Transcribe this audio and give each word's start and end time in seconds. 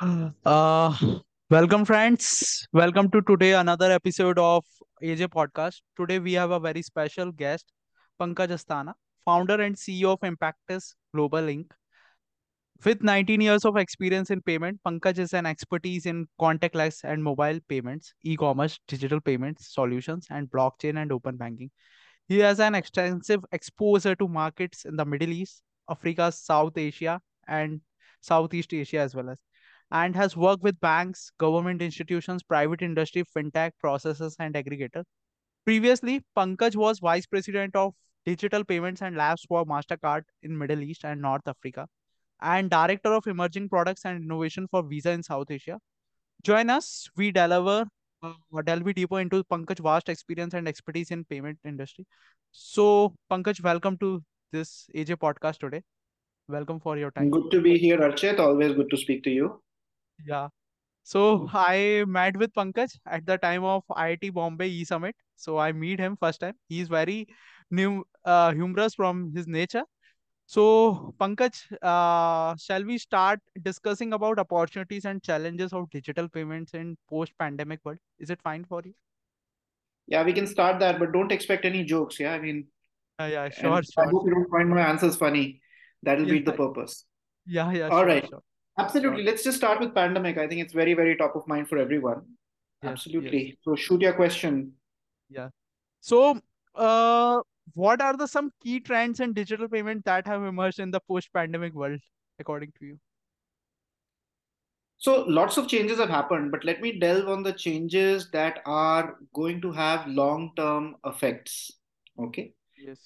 Uh, 0.00 0.96
welcome, 1.50 1.84
friends. 1.84 2.66
Welcome 2.72 3.10
to 3.10 3.20
today 3.20 3.52
another 3.52 3.92
episode 3.92 4.38
of 4.38 4.64
AJ 5.02 5.28
Podcast. 5.28 5.82
Today 5.94 6.18
we 6.18 6.32
have 6.32 6.52
a 6.52 6.58
very 6.58 6.80
special 6.80 7.30
guest, 7.30 7.66
Pankaj 8.18 8.48
Asthana, 8.48 8.94
founder 9.26 9.60
and 9.60 9.76
CEO 9.76 10.12
of 10.12 10.20
Impactus 10.20 10.94
Global 11.14 11.42
Inc. 11.42 11.66
With 12.82 13.02
19 13.02 13.42
years 13.42 13.66
of 13.66 13.76
experience 13.76 14.30
in 14.30 14.40
payment, 14.40 14.80
Pankaj 14.86 15.18
is 15.18 15.34
an 15.34 15.44
expertise 15.44 16.06
in 16.06 16.26
contactless 16.40 17.04
and 17.04 17.22
mobile 17.22 17.58
payments, 17.68 18.14
e-commerce, 18.22 18.78
digital 18.88 19.20
payments 19.20 19.74
solutions, 19.74 20.28
and 20.30 20.50
blockchain 20.50 21.02
and 21.02 21.12
open 21.12 21.36
banking. 21.36 21.70
He 22.26 22.38
has 22.38 22.58
an 22.58 22.74
extensive 22.74 23.44
exposure 23.52 24.14
to 24.14 24.28
markets 24.28 24.86
in 24.86 24.96
the 24.96 25.04
Middle 25.04 25.28
East, 25.28 25.62
Africa, 25.90 26.32
South 26.32 26.78
Asia, 26.78 27.20
and 27.46 27.82
Southeast 28.22 28.72
Asia 28.72 29.00
as 29.00 29.14
well 29.14 29.28
as, 29.28 29.38
and 29.90 30.14
has 30.14 30.36
worked 30.36 30.62
with 30.62 30.80
banks, 30.80 31.32
government 31.38 31.82
institutions, 31.82 32.42
private 32.42 32.82
industry, 32.82 33.24
fintech, 33.36 33.72
processors, 33.84 34.34
and 34.38 34.54
aggregators. 34.54 35.04
Previously, 35.64 36.22
Pankaj 36.36 36.76
was 36.76 37.00
vice 37.00 37.26
president 37.26 37.74
of 37.74 37.94
digital 38.24 38.64
payments 38.64 39.02
and 39.02 39.16
labs 39.16 39.44
for 39.48 39.64
Mastercard 39.64 40.22
in 40.42 40.56
Middle 40.56 40.82
East 40.82 41.04
and 41.04 41.20
North 41.20 41.46
Africa, 41.46 41.86
and 42.40 42.70
director 42.70 43.12
of 43.12 43.26
emerging 43.26 43.68
products 43.68 44.04
and 44.04 44.22
innovation 44.22 44.68
for 44.70 44.82
Visa 44.82 45.10
in 45.10 45.22
South 45.22 45.50
Asia. 45.50 45.78
Join 46.42 46.70
us. 46.70 47.08
We 47.16 47.30
deliver 47.30 47.86
uh, 48.22 48.62
delve 48.64 48.94
deeper 48.94 49.20
into 49.20 49.42
Pankaj 49.44 49.80
vast 49.80 50.08
experience 50.08 50.54
and 50.54 50.68
expertise 50.68 51.10
in 51.10 51.24
payment 51.24 51.58
industry. 51.64 52.06
So, 52.52 53.14
Pankaj, 53.30 53.62
welcome 53.62 53.96
to 53.98 54.22
this 54.52 54.86
AJ 54.94 55.16
podcast 55.16 55.58
today. 55.58 55.82
Welcome 56.48 56.80
for 56.80 56.96
your 56.96 57.10
time. 57.10 57.30
Good 57.30 57.50
to 57.52 57.60
be 57.60 57.78
here, 57.78 57.98
Archit. 57.98 58.38
Always 58.38 58.74
good 58.74 58.90
to 58.90 58.96
speak 58.96 59.22
to 59.24 59.30
you. 59.30 59.60
Yeah. 60.26 60.48
So 61.02 61.48
I 61.52 62.04
met 62.06 62.36
with 62.36 62.52
Pankaj 62.54 62.98
at 63.06 63.26
the 63.26 63.38
time 63.38 63.64
of 63.64 63.84
IIT 63.90 64.30
Bombay 64.30 64.68
E 64.68 64.84
Summit. 64.84 65.16
So 65.36 65.58
I 65.58 65.72
meet 65.72 65.98
him 66.00 66.16
first 66.16 66.40
time. 66.40 66.54
He's 66.68 66.88
very 66.88 67.28
new, 67.70 68.04
uh, 68.24 68.52
humorous 68.52 68.94
from 68.94 69.32
his 69.34 69.46
nature. 69.46 69.84
So 70.46 71.14
Pankaj, 71.20 71.60
uh, 71.82 72.56
shall 72.56 72.84
we 72.84 72.98
start 72.98 73.40
discussing 73.62 74.12
about 74.12 74.38
opportunities 74.38 75.04
and 75.04 75.22
challenges 75.22 75.72
of 75.72 75.90
digital 75.90 76.28
payments 76.28 76.74
in 76.74 76.96
post-pandemic 77.08 77.80
world? 77.84 77.98
Is 78.18 78.30
it 78.30 78.42
fine 78.42 78.64
for 78.64 78.82
you? 78.84 78.94
Yeah, 80.08 80.24
we 80.24 80.32
can 80.32 80.46
start 80.46 80.80
that, 80.80 80.98
but 80.98 81.12
don't 81.12 81.32
expect 81.32 81.64
any 81.64 81.84
jokes. 81.84 82.18
Yeah, 82.20 82.32
I 82.34 82.40
mean, 82.40 82.66
Yeah, 83.20 83.26
yeah, 83.28 83.44
and 83.44 83.52
sure, 83.52 83.82
I 83.98 84.10
hope 84.10 84.24
you 84.26 84.34
don't 84.34 84.50
find 84.50 84.68
my 84.70 84.80
answers 84.80 85.16
funny. 85.16 85.60
That'll 86.02 86.26
Yeah, 86.26 86.32
beat 86.34 86.46
the 86.46 86.52
purpose. 86.52 87.04
yeah, 87.46 87.70
yeah, 87.72 87.90
All 87.90 87.98
sure, 88.00 88.06
right. 88.06 88.22
sure, 88.22 88.30
sure. 88.30 88.42
Absolutely. 88.84 89.22
Let's 89.24 89.44
just 89.44 89.58
start 89.58 89.80
with 89.80 89.94
pandemic. 89.94 90.38
I 90.38 90.46
think 90.48 90.60
it's 90.60 90.72
very, 90.72 90.94
very 90.94 91.16
top 91.16 91.36
of 91.36 91.46
mind 91.46 91.68
for 91.68 91.78
everyone. 91.78 92.22
Yes, 92.82 92.82
yes, 92.82 92.92
Absolutely. 92.92 93.58
So 93.62 93.74
shoot 93.76 94.00
your 94.00 94.14
question. 94.14 94.72
yeah. 95.28 95.48
So, 96.00 96.40
uh, 96.74 97.40
what 97.74 98.00
are 98.00 98.16
the 98.16 98.26
some 98.26 98.52
key 98.62 98.80
trends 98.80 99.20
in 99.20 99.32
digital 99.32 99.68
payment 99.68 100.04
that 100.04 100.26
have 100.26 100.42
emerged 100.42 100.80
in 100.80 100.90
the 100.90 101.00
post-pandemic 101.00 101.74
world, 101.74 102.00
according 102.38 102.72
to 102.78 102.86
you? 102.86 102.98
So 104.98 105.24
lots 105.26 105.56
of 105.56 105.66
changes 105.66 105.98
have 105.98 106.10
happened, 106.10 106.50
but 106.50 106.64
let 106.64 106.80
me 106.82 106.98
delve 106.98 107.28
on 107.28 107.42
the 107.42 107.52
changes 107.52 108.30
that 108.32 108.60
are 108.66 109.16
going 109.34 109.60
to 109.62 109.72
have 109.72 110.06
long-term 110.06 110.96
effects. 111.04 111.72
Okay. 112.18 112.52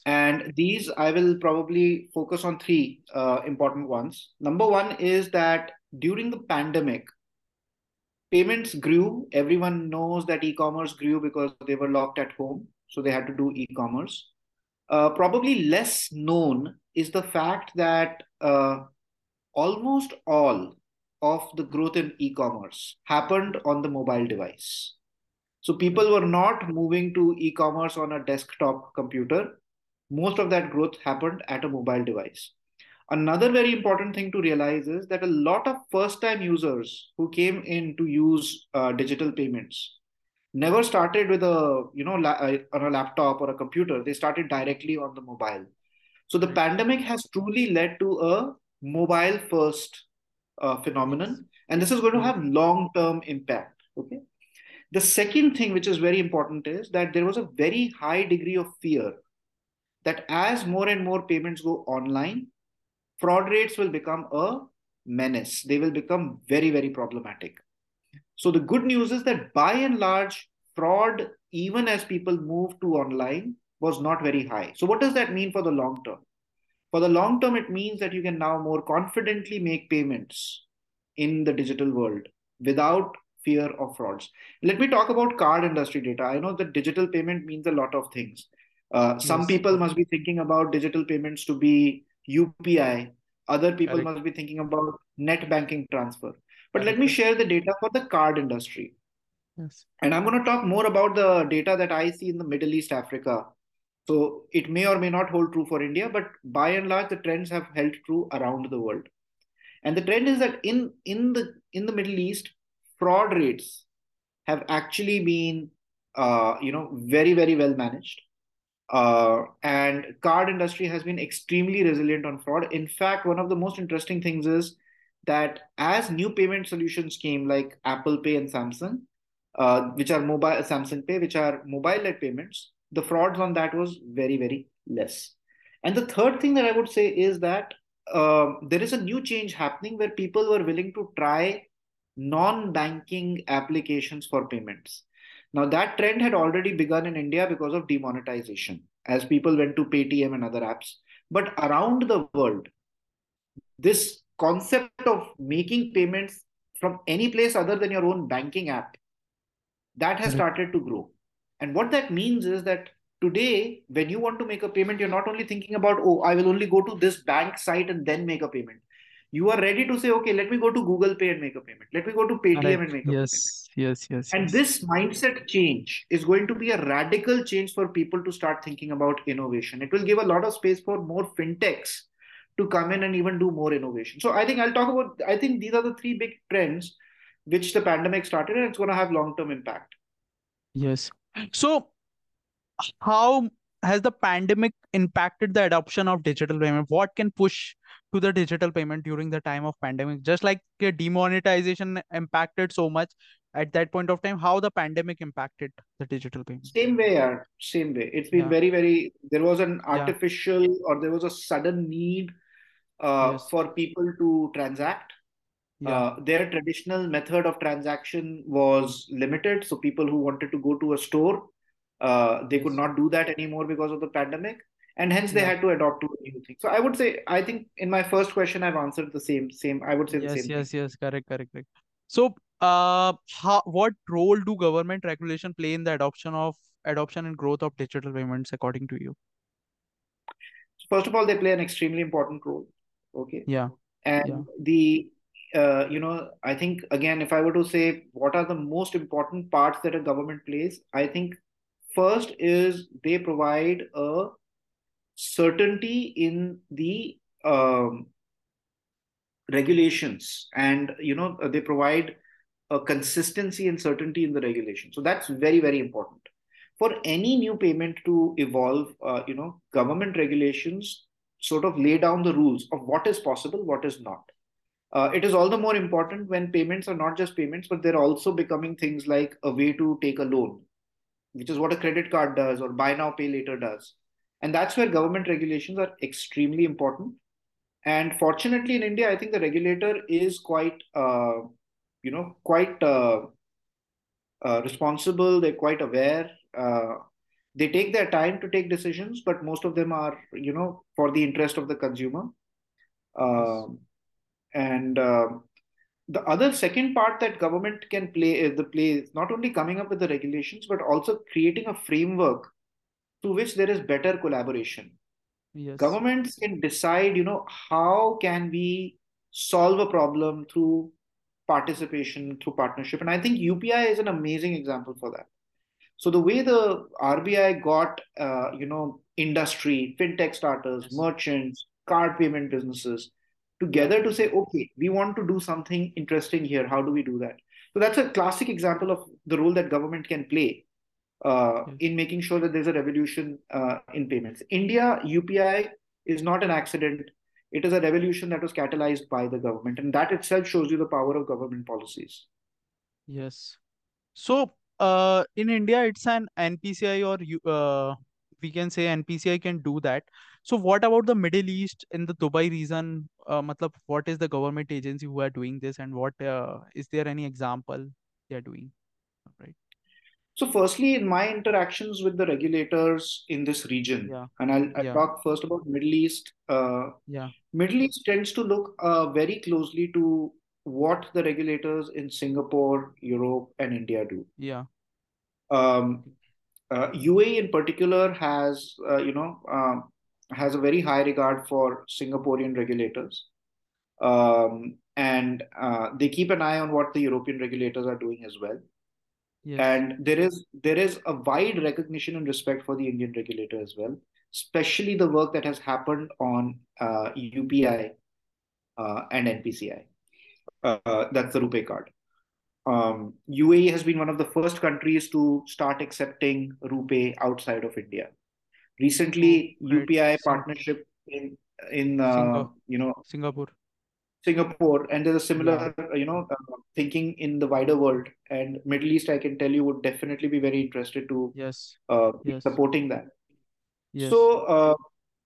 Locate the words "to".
13.27-13.35, 27.15-27.35, 34.33-34.41, 37.99-38.07, 48.01-48.19, 52.15-52.23, 72.81-72.95, 91.47-91.59, 100.39-100.45, 140.95-141.11, 149.77-149.87, 160.73-160.81, 164.39-164.45, 166.83-166.97, 169.91-169.99, 170.77-170.83, 172.33-172.35, 176.51-176.55, 178.27-178.35, 182.59-182.69, 188.91-188.95, 198.15-198.21, 214.19-214.51, 220.53-220.59, 220.79-220.95, 225.61-225.71, 226.01-226.07, 238.87-238.97, 247.53-247.65, 268.05-268.35, 279.73-279.99, 298.41-298.51, 334.03-334.13, 335.17-335.27, 378.33-378.43, 379.95-380.33, 415.11-415.43, 431.09-431.33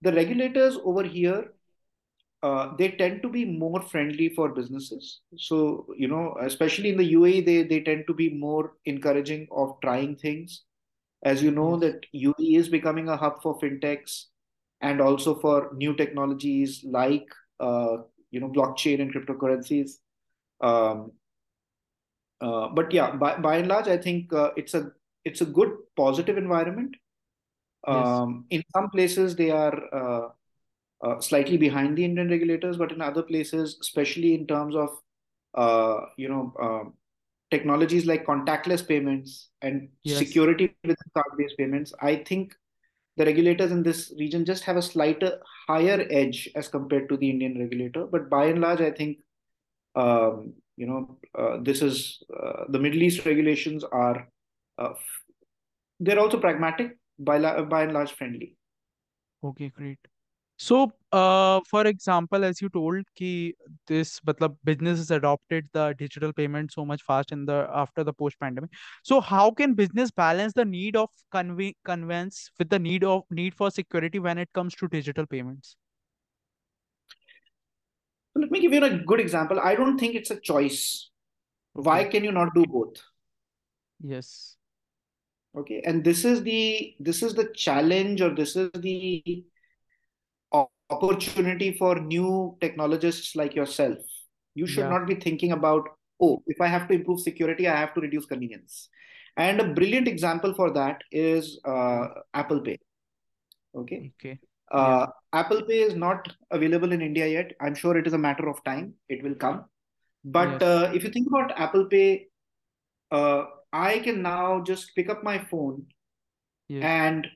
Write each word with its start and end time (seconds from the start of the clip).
the 0.03 0.13
regulators 0.13 0.79
over 0.85 1.03
here. 1.03 1.53
Uh, 2.41 2.77
they 2.79 2.93
tend 2.93 3.21
to 3.21 3.29
be 3.29 3.45
more 3.45 3.83
friendly 3.83 4.29
for 4.29 4.51
businesses. 4.51 5.23
So, 5.37 5.87
you 5.97 6.07
know, 6.07 6.37
especially 6.41 6.91
in 6.91 6.97
the 6.97 7.15
UAE, 7.15 7.45
they, 7.45 7.65
they 7.65 7.81
tend 7.81 8.05
to 8.07 8.15
be 8.15 8.31
more 8.31 8.75
encouraging 8.85 9.49
of 9.51 9.75
trying 9.83 10.15
things 10.15 10.63
as 11.23 11.43
you 11.43 11.51
know, 11.51 11.77
that 11.79 12.07
UAE 12.15 12.59
is 12.59 12.69
becoming 12.69 13.09
a 13.09 13.17
hub 13.17 13.43
for 13.43 13.59
fintechs 13.59 14.27
and 14.81 15.01
also 15.01 15.35
for 15.41 15.71
new 15.75 15.95
technologies 15.95 16.85
like 16.85 17.27
uh, 17.59 17.99
you 18.31 18.41
know 18.41 18.49
blockchain 18.49 19.01
and 19.01 19.15
cryptocurrencies. 19.15 19.93
Um, 20.61 21.13
uh, 22.41 22.69
but 22.69 22.93
yeah, 22.93 23.11
by, 23.11 23.37
by 23.37 23.57
and 23.57 23.69
large, 23.69 23.89
I 23.89 23.97
think 23.97 24.33
uh, 24.33 24.51
it's 24.57 24.75
a 24.75 24.93
it's 25.25 25.41
a 25.41 25.47
good 25.47 25.71
positive 25.97 26.39
environment. 26.39 26.97
Um, 27.87 28.45
yes. 28.51 28.59
In 28.59 28.65
some 28.75 28.91
places, 28.91 29.37
they 29.37 29.51
are 29.51 29.95
uh, 29.95 30.29
uh, 31.03 31.21
slightly 31.21 31.57
behind 31.57 31.97
the 31.97 32.05
Indian 32.05 32.29
regulators, 32.29 32.77
but 32.77 32.93
in 32.93 33.01
other 33.01 33.23
places, 33.23 33.79
especially 33.81 34.35
in 34.35 34.47
terms 34.47 34.77
of 34.77 34.91
uh, 35.55 36.07
you 36.17 36.29
know 36.29 36.53
um, 36.61 36.95
technologies 37.51 38.07
like 38.07 38.27
contactless 38.27 38.87
payments 38.87 39.51
and 39.63 39.89
yes. 40.03 40.19
security 40.19 40.75
with 40.85 40.99
card-based 41.15 41.57
payments, 41.57 41.93
I 42.01 42.17
think 42.17 42.55
the 43.19 43.25
regulators 43.25 43.73
in 43.73 43.83
this 43.83 44.13
region 44.17 44.45
just 44.45 44.65
have 44.65 44.77
a 44.77 44.83
slighter 44.83 45.39
higher 45.67 46.07
edge 46.09 46.49
as 46.55 46.69
compared 46.69 47.09
to 47.09 47.17
the 47.17 47.29
Indian 47.29 47.59
regulator. 47.59 48.07
But 48.07 48.31
by 48.31 48.47
and 48.47 48.61
large, 48.61 48.81
I 48.81 48.93
think 48.93 49.19
um, 49.97 50.55
you 50.77 50.87
know 50.87 51.19
uh, 51.37 51.59
this 51.61 51.83
is 51.83 52.23
uh, 52.35 52.65
the 52.69 52.79
Middle 52.79 53.03
East 53.03 53.27
regulations 53.27 53.85
are 53.85 54.29
uh, 54.79 54.95
they're 55.99 56.21
also 56.21 56.39
pragmatic 56.39 56.97
by 57.19 57.39
by 57.63 57.83
and 57.83 57.93
large 57.93 58.13
friendly. 58.13 58.57
Okay, 59.43 59.69
great. 59.69 59.99
So, 60.61 60.91
uh, 61.13 61.61
for 61.71 61.87
example, 61.87 62.45
as 62.45 62.61
you 62.61 62.69
told, 62.69 63.05
ki 63.15 63.55
this 63.87 64.19
matlab, 64.27 64.57
businesses 64.65 65.13
adopted 65.13 65.69
the 65.73 65.95
digital 65.97 66.33
payment 66.33 66.73
so 66.73 66.85
much 66.85 67.03
fast 67.03 67.31
in 67.31 67.47
the 67.47 67.69
after 67.73 68.03
the 68.03 68.13
post 68.13 68.41
pandemic. 68.41 68.71
So, 69.05 69.21
how 69.21 69.53
can 69.53 69.75
business 69.75 70.11
balance 70.11 70.53
the 70.55 70.65
need 70.65 70.97
of 70.97 71.11
conve 71.33 71.75
conveyance 71.85 72.51
with 72.59 72.71
the 72.71 72.79
need 72.79 73.05
of 73.05 73.23
need 73.31 73.55
for 73.55 73.71
security 73.71 74.19
when 74.19 74.37
it 74.37 74.49
comes 74.53 74.75
to 74.75 74.89
digital 74.89 75.27
payments? 75.27 75.77
Let 78.35 78.51
me 78.51 78.61
give 78.61 78.73
you 78.73 78.85
a 78.85 78.99
good 78.99 79.21
example. 79.21 79.61
I 79.61 79.77
don't 79.77 79.97
think 79.97 80.17
it's 80.17 80.33
a 80.33 80.41
choice. 80.41 81.11
Why 81.73 82.03
can 82.03 82.25
you 82.25 82.33
not 82.33 82.53
do 82.55 82.65
both? 82.67 83.01
Yes. 84.01 84.57
Okay, 85.57 85.83
and 85.85 86.03
this 86.03 86.25
is 86.25 86.43
the 86.43 86.97
this 86.99 87.23
is 87.23 87.35
the 87.35 87.53
challenge, 87.55 88.21
or 88.21 88.35
this 88.35 88.57
is 88.57 88.71
the 88.75 89.45
opportunity 90.91 91.77
for 91.77 92.01
new 92.01 92.57
technologists 92.61 93.37
like 93.37 93.55
yourself. 93.55 93.99
You 94.55 94.67
should 94.67 94.85
Yeah. 94.85 94.91
not 94.91 95.07
be 95.07 95.15
thinking 95.15 95.53
about, 95.53 95.89
oh, 96.21 96.43
if 96.47 96.61
I 96.61 96.67
have 96.67 96.89
to 96.89 96.95
improve 96.95 97.21
security, 97.21 97.69
I 97.69 97.77
have 97.77 97.95
to 97.95 98.01
reduce 98.01 98.27
convenience. 98.27 98.89
And 99.37 99.61
a 99.61 99.73
brilliant 99.75 100.09
example 100.09 100.55
for 100.55 100.73
that 100.73 101.03
is 101.13 101.61
uh, 101.65 102.09
Apple 102.35 102.61
Pay. 102.61 102.79
Okay. 103.75 104.13
Okay. 104.19 104.39
Uh, 104.73 105.07
Apple 105.33 105.63
Pay 105.63 105.81
is 105.81 105.95
not 105.95 106.29
available 106.51 106.93
in 106.93 107.01
India 107.01 107.27
yet. 107.27 107.53
I'm 107.61 107.75
sure 107.75 107.97
it 107.97 108.07
is 108.07 108.13
a 108.13 108.19
matter 108.19 108.49
of 108.49 108.63
time. 108.65 108.95
It 109.09 109.23
will 109.23 109.35
come. 109.35 109.67
But 110.25 110.63
uh, 110.63 110.91
if 110.95 111.05
you 111.05 111.11
think 111.11 111.29
about 111.29 111.53
Apple 111.57 111.87
Pay, 111.87 112.27
uh, 113.11 113.45
I 113.73 114.01
can 114.01 114.23
now 114.23 114.61
just 114.63 114.95
pick 114.97 115.09
up 115.09 115.23
my 115.23 115.39
phone 115.39 115.87
and 116.83 117.27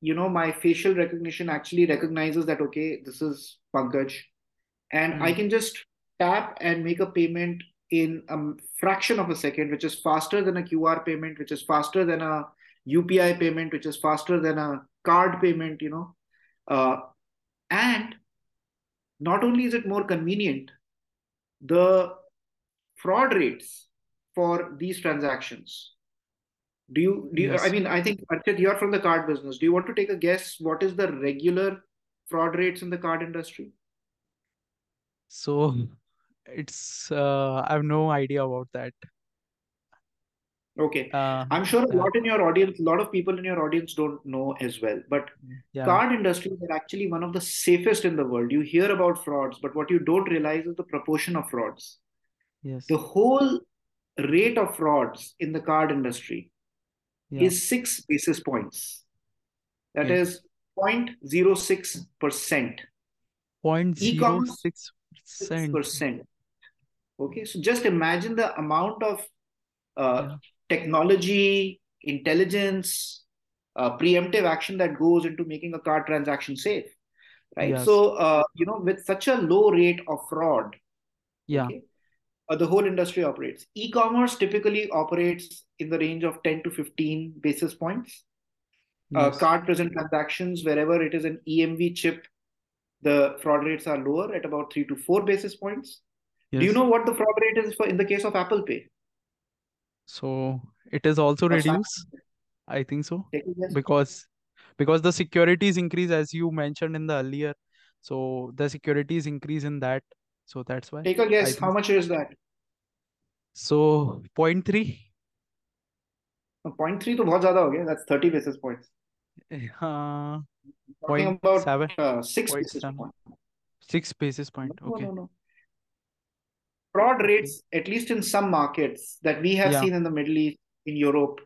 you 0.00 0.14
know 0.14 0.28
my 0.28 0.52
facial 0.52 0.94
recognition 0.94 1.48
actually 1.48 1.86
recognizes 1.86 2.46
that 2.46 2.60
okay 2.60 3.02
this 3.04 3.20
is 3.22 3.58
Pankaj 3.74 4.16
and 4.92 5.14
Hmm. 5.14 5.22
I 5.22 5.32
can 5.32 5.50
just 5.50 5.84
tap 6.18 6.58
and 6.60 6.84
make 6.84 7.00
a 7.00 7.06
payment 7.06 7.62
in 7.90 8.22
a 8.28 8.36
fraction 8.78 9.18
of 9.18 9.30
a 9.30 9.36
second 9.36 9.70
which 9.70 9.84
is 9.84 9.94
faster 10.00 10.42
than 10.42 10.56
a 10.56 10.62
QR 10.62 11.04
payment 11.04 11.38
which 11.38 11.52
is 11.52 11.62
faster 11.62 12.04
than 12.04 12.22
a 12.22 12.46
UPI 12.86 13.38
payment 13.38 13.72
which 13.72 13.86
is 13.86 13.96
faster 13.96 14.40
than 14.40 14.58
a 14.58 14.82
card 15.04 15.40
payment 15.40 15.82
you 15.82 15.90
know 15.90 16.14
uh, 16.68 16.96
and 17.70 18.14
not 19.18 19.44
only 19.44 19.64
is 19.64 19.74
it 19.74 19.86
more 19.86 20.04
convenient 20.04 20.70
the 21.60 22.14
fraud 22.96 23.34
rates 23.34 23.88
for 24.34 24.74
these 24.78 25.00
transactions 25.00 25.94
do 26.92 27.00
you 27.00 27.30
do 27.34 27.42
you, 27.42 27.56
I 27.56 27.70
mean 27.70 27.86
I 27.86 28.02
think 28.02 28.24
Archit, 28.32 28.58
you're 28.58 28.76
from 28.76 28.90
the 28.90 28.98
card 28.98 29.26
business. 29.26 29.58
Do 29.58 29.66
you 29.66 29.72
want 29.72 29.86
to 29.86 29.94
take 29.94 30.10
a 30.10 30.16
guess 30.16 30.56
what 30.58 30.82
is 30.82 30.96
the 30.96 31.12
regular 31.12 31.84
fraud 32.28 32.56
rates 32.56 32.82
in 32.82 32.90
the 32.90 32.98
card 32.98 33.22
industry? 33.22 33.70
So, 35.28 35.74
it's 36.46 37.10
uh, 37.12 37.64
I 37.68 37.74
have 37.74 37.84
no 37.84 38.10
idea 38.10 38.44
about 38.44 38.68
that. 38.72 38.92
Okay. 40.78 41.10
Uh, 41.12 41.44
I'm 41.50 41.64
sure 41.64 41.82
a 41.82 41.96
lot 41.96 42.16
in 42.16 42.24
your 42.24 42.42
audience, 42.42 42.80
a 42.80 42.82
lot 42.82 43.00
of 43.00 43.12
people 43.12 43.38
in 43.38 43.44
your 43.44 43.62
audience 43.62 43.94
don't 43.94 44.24
know 44.24 44.54
as 44.60 44.80
well. 44.80 45.00
But 45.08 45.30
Yeah. 45.72 45.84
card 45.84 46.12
industries 46.12 46.58
are 46.62 46.74
actually 46.74 47.08
one 47.10 47.22
of 47.22 47.32
the 47.32 47.40
safest 47.40 48.04
in 48.04 48.16
the 48.16 48.24
world. 48.24 48.50
You 48.50 48.60
hear 48.60 48.90
about 48.90 49.22
frauds, 49.24 49.58
but 49.60 49.74
what 49.74 49.90
you 49.90 49.98
don't 49.98 50.30
realize 50.30 50.64
is 50.66 50.76
the 50.76 50.84
proportion 50.84 51.36
of 51.36 51.50
frauds. 51.50 51.98
Yes. 52.62 52.86
The 52.86 52.96
whole 52.96 53.60
rate 54.18 54.58
of 54.58 54.76
frauds 54.76 55.34
in 55.38 55.52
the 55.52 55.60
card 55.60 55.90
industry 55.90 56.50
Yeah. 57.30 57.46
is 57.46 57.68
six 57.68 58.00
basis 58.08 58.40
points. 58.40 59.04
That 59.94 60.06
Okay. 60.06 60.10
is 60.10 60.40
0.06%. 60.78 62.80
Point 63.62 63.98
zero 63.98 64.14
E-commerce, 64.16 64.60
six 64.62 64.92
percent. 65.38 65.70
6%. 65.70 66.22
Okay, 67.18 67.44
so 67.44 67.60
just 67.60 67.84
imagine 67.84 68.36
the 68.36 68.56
amount 68.58 69.02
of 69.02 69.24
uh, 69.96 70.22
Yeah. 70.22 70.36
technology, 70.68 71.80
intelligence, 72.02 73.24
uh, 73.76 73.96
preemptive 73.98 74.44
action 74.44 74.78
that 74.78 74.98
goes 74.98 75.24
into 75.24 75.44
making 75.44 75.74
a 75.74 75.78
card 75.78 76.06
transaction 76.06 76.56
safe, 76.56 76.86
right? 77.56 77.70
Yes. 77.70 77.84
So, 77.84 78.14
uh, 78.14 78.42
you 78.54 78.66
know, 78.66 78.80
with 78.82 79.04
such 79.04 79.28
a 79.28 79.36
low 79.36 79.70
rate 79.70 80.00
of 80.08 80.20
fraud, 80.28 80.76
Yeah. 81.46 81.66
okay, 81.66 81.82
uh, 82.50 82.56
the 82.56 82.66
whole 82.66 82.84
industry 82.84 83.22
operates. 83.24 83.66
E-commerce 83.74 84.36
typically 84.36 84.90
operates 84.90 85.64
in 85.78 85.88
the 85.88 85.98
range 85.98 86.24
of 86.24 86.42
10 86.42 86.62
to 86.64 86.70
15 86.70 87.34
basis 87.40 87.74
points. 87.74 88.24
Uh, 89.14 89.30
card 89.30 89.64
present 89.64 89.92
transactions, 89.92 90.64
wherever 90.64 91.02
it 91.02 91.14
is 91.14 91.24
an 91.24 91.40
EMV 91.48 91.96
chip, 91.96 92.26
the 93.02 93.36
fraud 93.42 93.64
rates 93.64 93.86
are 93.88 93.98
lower 93.98 94.32
at 94.34 94.44
about 94.44 94.72
three 94.72 94.84
to 94.86 94.94
four 94.94 95.22
basis 95.24 95.56
points. 95.56 96.02
Do 96.52 96.64
you 96.64 96.72
know 96.72 96.84
what 96.84 97.06
the 97.06 97.14
fraud 97.14 97.34
rate 97.40 97.64
is 97.64 97.74
for 97.74 97.86
in 97.86 97.96
the 97.96 98.04
case 98.04 98.24
of 98.24 98.36
Apple 98.36 98.62
Pay? 98.62 98.86
So 100.06 100.60
it 100.92 101.06
is 101.06 101.18
also 101.18 101.46
Or 101.46 101.50
reduced. 101.50 102.06
I 102.68 102.82
think 102.84 103.04
so 103.04 103.26
Take 103.32 103.44
a 103.46 103.60
guess. 103.60 103.74
because 103.74 104.26
because 104.76 105.02
the 105.02 105.12
securities 105.12 105.76
increase 105.76 106.10
as 106.10 106.32
you 106.32 106.50
mentioned 106.50 106.94
in 106.96 107.06
the 107.06 107.14
earlier. 107.14 107.54
So 108.00 108.52
the 108.54 108.68
securities 108.68 109.26
increase 109.26 109.64
in 109.64 109.80
that. 109.80 110.02
So 110.49 110.63
that's 110.63 110.91
why 110.91 111.03
Take 111.03 111.19
a 111.19 111.23
I 111.23 111.27
guess. 111.27 111.57
How 111.59 111.67
think 111.67 111.73
much 111.73 111.89
is 111.89 112.07
that? 112.09 112.33
so. 113.53 114.21
Point 114.35 114.65
three. 114.65 114.99
Point 116.77 117.01
three 117.03 117.15
to 117.15 117.23
बहुत 117.23 117.41
ज़्यादा 117.41 117.61
हो 117.61 117.71
गया. 117.71 117.85
That's 117.85 118.03
30 118.09 118.29
basis 118.29 118.57
points. 118.57 118.89
Uh, 119.51 120.39
Talking 121.01 121.25
point 121.25 121.39
about 121.43 121.63
seven. 121.63 121.89
uh, 121.97 122.21
six 122.21 122.51
Point 122.51 122.63
basis 122.65 122.81
seven. 122.81 122.97
points. 122.97 123.17
Six 123.79 124.13
basis 124.13 124.49
No, 124.55 124.61
point. 124.61 124.81
no, 124.81 124.87
Okay. 124.93 125.05
no, 125.05 125.11
no. 125.11 125.29
Fraud 126.93 127.21
Okay. 127.21 127.27
rates, 127.27 127.61
at 127.73 127.87
least 127.87 128.09
in 128.09 128.21
some 128.23 128.49
markets 128.49 129.19
that 129.21 129.41
we 129.41 129.55
have 129.55 129.71
Yeah. 129.73 129.81
seen 129.81 129.93
in 129.93 130.03
the 130.03 130.09
Middle 130.09 130.37
East, 130.37 130.57
in 130.85 130.95
Europe, 130.97 131.41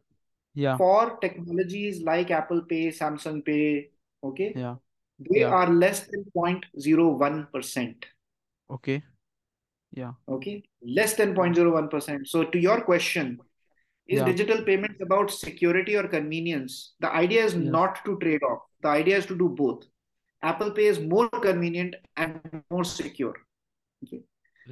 Yeah. 0.54 0.78
for 0.78 1.18
technologies 1.26 2.02
like 2.04 2.32
Apple 2.32 2.62
Pay, 2.72 2.90
Samsung 3.00 3.44
Pay, 3.44 3.90
okay, 4.24 4.54
Yeah. 4.56 4.76
they 5.20 5.42
Yeah. 5.42 5.50
are 5.60 5.68
less 5.70 6.06
than 6.08 6.24
0.01%. 6.36 8.06
Okay. 8.75 9.03
Yeah. 9.93 10.13
Okay, 10.29 10.63
less 10.83 11.15
than 11.15 11.35
0.01%. 11.35 12.27
So, 12.27 12.45
to 12.45 12.59
your 12.59 12.81
question, 12.81 13.39
is 14.07 14.19
Yeah. 14.19 14.27
digital 14.27 14.63
payments 14.65 15.01
about 15.01 15.31
security 15.31 15.97
or 15.97 16.09
convenience? 16.09 16.95
The 17.01 17.13
idea 17.15 17.45
is 17.45 17.55
Yes. 17.55 17.73
not 17.77 18.05
to 18.05 18.19
trade 18.19 18.43
off. 18.43 18.63
The 18.83 18.89
idea 18.89 19.19
is 19.19 19.27
to 19.27 19.37
do 19.39 19.49
both. 19.49 19.85
Apple 20.43 20.73
Pay 20.73 20.87
is 20.87 21.01
more 21.01 21.29
convenient 21.31 21.95
and 22.17 22.63
more 22.71 22.85
secure. 22.85 23.35
Okay. 24.05 24.23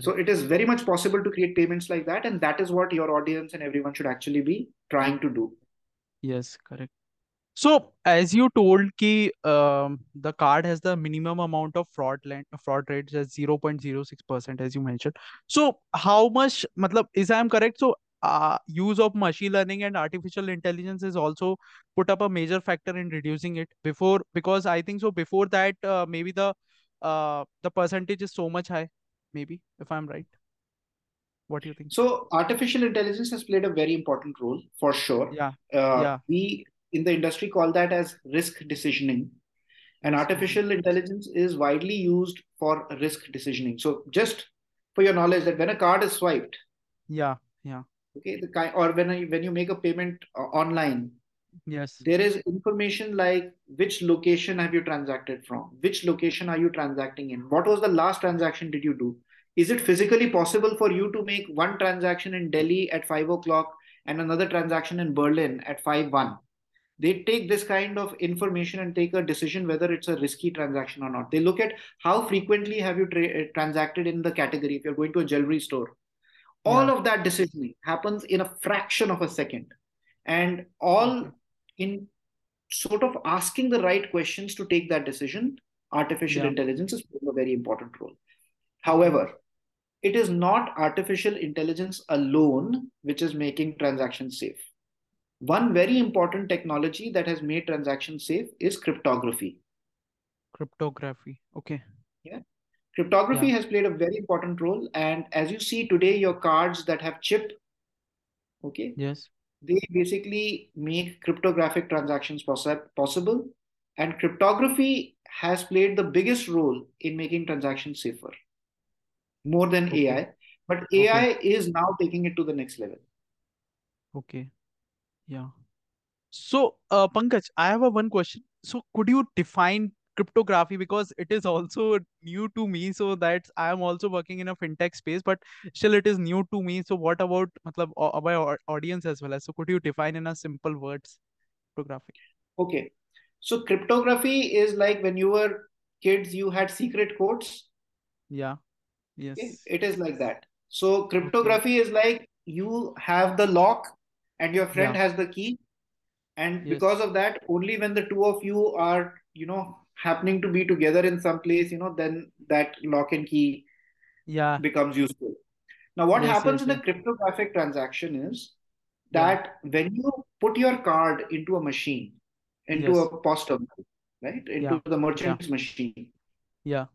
So 0.00 0.12
it 0.12 0.28
is 0.28 0.42
very 0.42 0.64
much 0.64 0.85
possible 0.87 1.23
to 1.23 1.30
create 1.30 1.54
payments 1.54 1.88
like 1.88 2.04
that, 2.06 2.26
and 2.26 2.40
that 2.40 2.61
is 2.61 2.73
what 2.73 2.92
your 2.92 3.11
audience 3.16 3.54
and 3.54 3.62
everyone 3.62 3.94
should 3.94 4.06
actually 4.06 4.40
be 4.40 4.71
trying 4.90 5.18
to 5.21 5.30
do. 5.30 5.56
Yes, 6.23 6.56
correct. 6.56 6.92
So 7.54 7.92
as 8.04 8.32
you 8.35 8.49
told 8.54 8.97
ki 8.97 9.32
um, 9.44 10.00
the 10.14 10.32
card 10.32 10.64
has 10.64 10.80
the 10.80 10.97
minimum 10.97 11.38
amount 11.38 11.76
of 11.76 11.87
fraud 11.92 12.21
land, 12.25 12.47
fraud 12.64 12.85
rates 12.88 13.14
as 13.14 13.35
0.06% 13.35 14.61
as 14.61 14.75
you 14.75 14.80
mentioned. 14.80 15.16
So 15.47 15.78
how 15.94 16.28
much 16.28 16.64
matlab 16.78 17.06
is 17.14 17.30
I 17.30 17.40
am 17.40 17.50
correct? 17.50 17.78
So 17.78 17.94
uh, 18.23 18.56
use 18.66 18.99
of 18.99 19.14
machine 19.14 19.52
learning 19.52 19.82
and 19.82 19.97
artificial 19.97 20.49
intelligence 20.49 21.02
is 21.02 21.16
also 21.16 21.56
put 21.97 22.09
up 22.09 22.21
a 22.21 22.28
major 22.28 22.61
factor 22.61 22.97
in 22.97 23.09
reducing 23.09 23.56
it 23.56 23.68
before 23.82 24.21
because 24.32 24.64
I 24.64 24.80
think 24.80 25.00
so 25.00 25.11
before 25.11 25.47
that 25.47 25.76
uh, 25.82 26.06
maybe 26.09 26.32
the 26.32 26.54
uh, 27.02 27.44
the 27.62 27.71
percentage 27.71 28.23
is 28.23 28.32
so 28.32 28.49
much 28.49 28.68
high 28.68 28.88
maybe 29.35 29.61
if 29.78 29.90
I'm 29.90 30.06
right. 30.06 30.26
What 31.49 31.64
do 31.64 31.68
you 31.68 31.75
think? 31.75 31.92
So 31.92 32.28
artificial 32.32 32.82
intelligence 32.82 33.30
has 33.30 33.44
played 33.44 33.64
a 33.64 33.71
very 33.71 33.92
important 33.92 34.37
role 34.40 34.62
for 34.78 34.92
sure. 34.92 35.30
Yeah, 35.35 35.52
Uh, 35.75 36.02
yeah. 36.02 36.18
we 36.28 36.64
in 36.92 37.04
the 37.04 37.12
industry 37.14 37.49
call 37.49 37.72
that 37.72 37.92
as 37.92 38.16
risk 38.25 38.58
decisioning. 38.62 39.28
And 40.02 40.14
artificial 40.16 40.70
intelligence 40.72 41.28
is 41.34 41.56
widely 41.56 41.94
used 41.94 42.42
for 42.58 42.87
risk 43.00 43.26
decisioning. 43.32 43.80
So 43.80 44.02
just 44.11 44.46
for 44.94 45.02
your 45.02 45.14
knowledge 45.14 45.44
that 45.44 45.58
when 45.58 45.70
a 45.70 45.76
card 45.76 46.02
is 46.02 46.12
swiped, 46.12 46.56
Yeah, 47.08 47.37
yeah. 47.64 47.82
okay, 48.16 48.40
the 48.40 48.49
kind 48.49 48.72
or 48.75 48.92
when 48.92 49.11
I, 49.11 49.22
when 49.25 49.42
you 49.42 49.50
make 49.52 49.70
a 49.70 49.76
payment 49.76 50.18
uh, 50.37 50.42
online, 50.42 51.12
Yes. 51.66 51.99
there 52.04 52.20
is 52.20 52.37
information 52.46 53.14
like 53.16 53.52
which 53.76 54.00
location 54.02 54.58
have 54.58 54.72
you 54.72 54.82
transacted 54.82 55.44
from 55.44 55.76
which 55.80 56.02
location 56.02 56.49
are 56.49 56.56
you 56.56 56.70
transacting 56.70 57.28
in 57.30 57.40
what 57.50 57.66
was 57.66 57.82
the 57.82 57.88
last 57.88 58.22
transaction 58.22 58.70
did 58.70 58.82
you 58.82 58.94
do 58.94 59.14
is 59.54 59.70
it 59.70 59.78
physically 59.78 60.30
possible 60.30 60.75
for 60.78 60.90
you 60.90 61.12
to 61.12 61.22
make 61.25 61.46
one 61.49 61.78
transaction 61.78 62.32
in 62.32 62.50
delhi 62.50 62.90
at 62.90 63.06
5 63.06 63.28
o'clock 63.28 63.75
and 64.06 64.18
another 64.18 64.49
transaction 64.49 64.99
in 64.99 65.12
berlin 65.12 65.61
at 65.66 65.82
5 65.82 66.11
1 66.11 66.38
they 67.02 67.25
take 67.25 67.49
this 67.49 67.64
kind 67.64 67.99
of 67.99 68.14
information 68.21 68.78
and 68.80 68.94
take 68.94 69.12
a 69.12 69.23
decision 69.23 69.66
whether 69.66 69.92
it's 69.92 70.06
a 70.06 70.16
risky 70.16 70.52
transaction 70.52 71.02
or 71.02 71.11
not. 71.11 71.32
They 71.32 71.40
look 71.40 71.59
at 71.59 71.75
how 71.99 72.26
frequently 72.28 72.78
have 72.78 72.97
you 72.97 73.06
tra- 73.06 73.26
eh, 73.26 73.47
transacted 73.54 74.06
in 74.06 74.23
the 74.23 74.30
category. 74.30 74.76
If 74.76 74.85
you're 74.85 74.94
going 74.94 75.12
to 75.14 75.21
a 75.21 75.25
jewelry 75.25 75.59
store, 75.59 75.97
all 76.64 76.87
Yeah. 76.87 76.92
of 76.92 77.04
that 77.04 77.25
decisioning 77.25 77.75
happens 77.82 78.23
in 78.23 78.40
a 78.40 78.50
fraction 78.66 79.11
of 79.11 79.21
a 79.21 79.28
second, 79.28 79.75
and 80.25 80.66
all 80.80 81.09
mm-hmm. 81.09 81.30
in 81.78 82.09
sort 82.71 83.02
of 83.02 83.16
asking 83.25 83.71
the 83.71 83.82
right 83.82 84.11
questions 84.12 84.54
to 84.54 84.66
take 84.66 84.88
that 84.90 85.04
decision. 85.04 85.59
Artificial 85.92 86.44
Yeah. 86.44 86.50
intelligence 86.50 86.92
is 86.92 87.02
playing 87.02 87.28
a 87.28 87.32
very 87.32 87.52
important 87.52 88.00
role. 88.00 88.16
However, 88.82 89.25
it 90.02 90.16
is 90.16 90.30
not 90.30 90.78
artificial 90.78 91.37
intelligence 91.37 92.04
alone 92.09 92.90
which 93.02 93.23
is 93.23 93.35
making 93.35 93.78
transactions 93.78 94.38
safe. 94.38 94.62
One 95.42 95.75
very 95.75 95.99
important 95.99 96.49
technology 96.49 97.11
that 97.11 97.26
has 97.26 97.42
made 97.42 97.66
transactions 97.66 98.25
safe 98.26 98.50
is 98.61 98.76
cryptography. 98.76 99.58
Cryptography. 100.52 101.40
Okay. 101.56 101.82
Yeah. 102.22 102.42
Cryptography 102.94 103.49
Yeah. 103.49 103.56
has 103.56 103.66
played 103.66 103.84
a 103.87 103.90
very 103.90 104.16
important 104.18 104.61
role, 104.61 104.88
and 104.94 105.25
as 105.32 105.50
you 105.50 105.58
see 105.58 105.88
today, 105.88 106.16
your 106.16 106.34
cards 106.34 106.84
that 106.84 107.02
have 107.02 107.20
chip, 107.20 107.50
okay, 108.62 108.94
Yes. 108.96 109.30
they 109.62 109.80
basically 109.90 110.70
make 110.76 111.20
cryptographic 111.22 111.88
transactions 111.88 112.44
possi- 112.44 112.87
possible, 112.94 113.44
and 113.99 114.18
cryptography 114.20 115.16
has 115.42 115.64
played 115.64 115.99
the 115.99 116.04
biggest 116.04 116.46
role 116.46 116.87
in 117.00 117.16
making 117.16 117.46
transactions 117.46 118.00
safer, 118.00 118.32
more 119.44 119.68
than 119.68 119.88
Okay. 119.88 120.06
AI. 120.06 120.34
But 120.68 120.84
Okay. 120.84 121.08
AI 121.08 121.26
is 121.42 121.68
now 121.68 121.96
taking 122.00 122.26
it 122.26 122.37
to 122.37 122.44
the 122.44 122.52
next 122.52 122.78
level. 122.78 122.99
Okay. 124.14 124.50
Yeah. 125.26 125.49
So, 126.31 126.76
uh, 126.91 127.09
Pankaj, 127.09 127.49
I 127.57 127.69
have 127.69 127.83
a 127.83 127.91
one 127.91 128.11
question. 128.11 128.43
So, 128.64 128.83
could 128.95 129.09
you 129.09 129.26
define 129.37 129.93
cryptography 130.17 130.76
because 130.76 131.12
it 131.19 131.29
is 131.31 131.47
also 131.47 131.99
new 132.23 132.49
to 132.55 132.69
me. 132.69 132.93
So 132.93 133.14
that's 133.14 133.50
I 133.57 133.71
am 133.71 133.83
also 133.83 134.09
working 134.09 134.41
in 134.41 134.49
a 134.49 134.57
fintech 134.57 134.95
space, 134.95 135.23
but 135.23 135.38
still 135.75 135.95
it 135.95 136.07
is 136.07 136.19
new 136.19 136.47
to 136.52 136.62
me. 136.62 136.83
So 136.87 136.97
what 136.97 137.21
about 137.21 137.50
matlab, 137.67 137.91
au- 137.97 138.11
our 138.11 138.59
audience 138.69 139.07
as 139.07 139.23
well 139.23 139.35
as? 139.35 139.45
So 139.45 139.52
could 139.52 139.69
you 139.69 139.81
define 139.81 140.17
in 140.17 140.26
a 140.26 140.35
simple 140.37 140.76
words 140.79 141.19
cryptography? 141.75 142.14
Okay. 142.59 142.91
So 143.41 143.62
cryptography 143.62 144.57
is 144.57 144.75
like 144.75 145.02
when 145.02 145.17
you 145.17 145.31
were 145.31 145.69
kids, 146.02 146.35
you 146.35 146.50
had 146.50 146.71
secret 146.71 147.17
codes. 147.19 147.69
Yeah. 148.29 148.52
Okay. 148.52 148.61
Yes. 149.17 149.62
It 149.67 149.83
is 149.83 149.99
like 149.99 150.19
that. 150.19 150.47
So 150.69 151.05
cryptography 151.05 151.79
is 151.79 151.91
like 151.91 152.29
you 152.45 152.95
have 152.99 153.37
the 153.37 153.47
lock 153.47 153.87
and 154.42 154.54
your 154.58 154.66
friend 154.76 154.94
Yeah. 154.94 155.02
has 155.02 155.14
the 155.18 155.26
key. 155.34 155.50
And 156.37 156.66
Yes. 156.66 156.75
because 156.75 157.00
of 157.06 157.12
that, 157.16 157.42
only 157.56 157.76
when 157.82 157.94
the 157.99 158.06
two 158.12 158.25
of 158.28 158.44
you 158.50 158.62
are, 158.84 159.02
you 159.40 159.46
know, 159.50 159.61
happening 160.04 160.40
to 160.44 160.50
be 160.56 160.64
together 160.70 161.02
in 161.11 161.20
some 161.26 161.40
place, 161.46 161.75
you 161.75 161.78
know, 161.82 161.90
then 161.99 162.32
that 162.52 162.78
lock 162.94 163.12
and 163.18 163.26
key 163.32 163.66
Yeah. 164.38 164.56
becomes 164.66 164.96
useful. 165.02 165.34
Now, 165.96 166.06
what 166.12 166.22
Yes. 166.22 166.32
happens 166.32 166.62
Yes. 166.62 166.70
in 166.70 166.78
a 166.78 166.82
cryptographic 166.87 167.52
transaction 167.58 168.16
is 168.30 168.42
Yeah. 169.11 169.20
that 169.20 169.52
when 169.76 169.94
you 170.00 170.12
put 170.46 170.56
your 170.64 170.75
card 170.88 171.25
into 171.38 171.61
a 171.61 171.62
machine, 171.68 172.08
into 172.66 172.99
a 172.99 173.06
POS 173.26 173.46
terminal, 173.52 173.87
right, 174.22 174.49
into 174.58 174.61
Yeah. 174.61 174.80
the 174.84 174.99
Yeah. 174.99 175.04
merchant's 175.06 175.49
machine, 175.58 176.11
Yeah. 176.75 176.87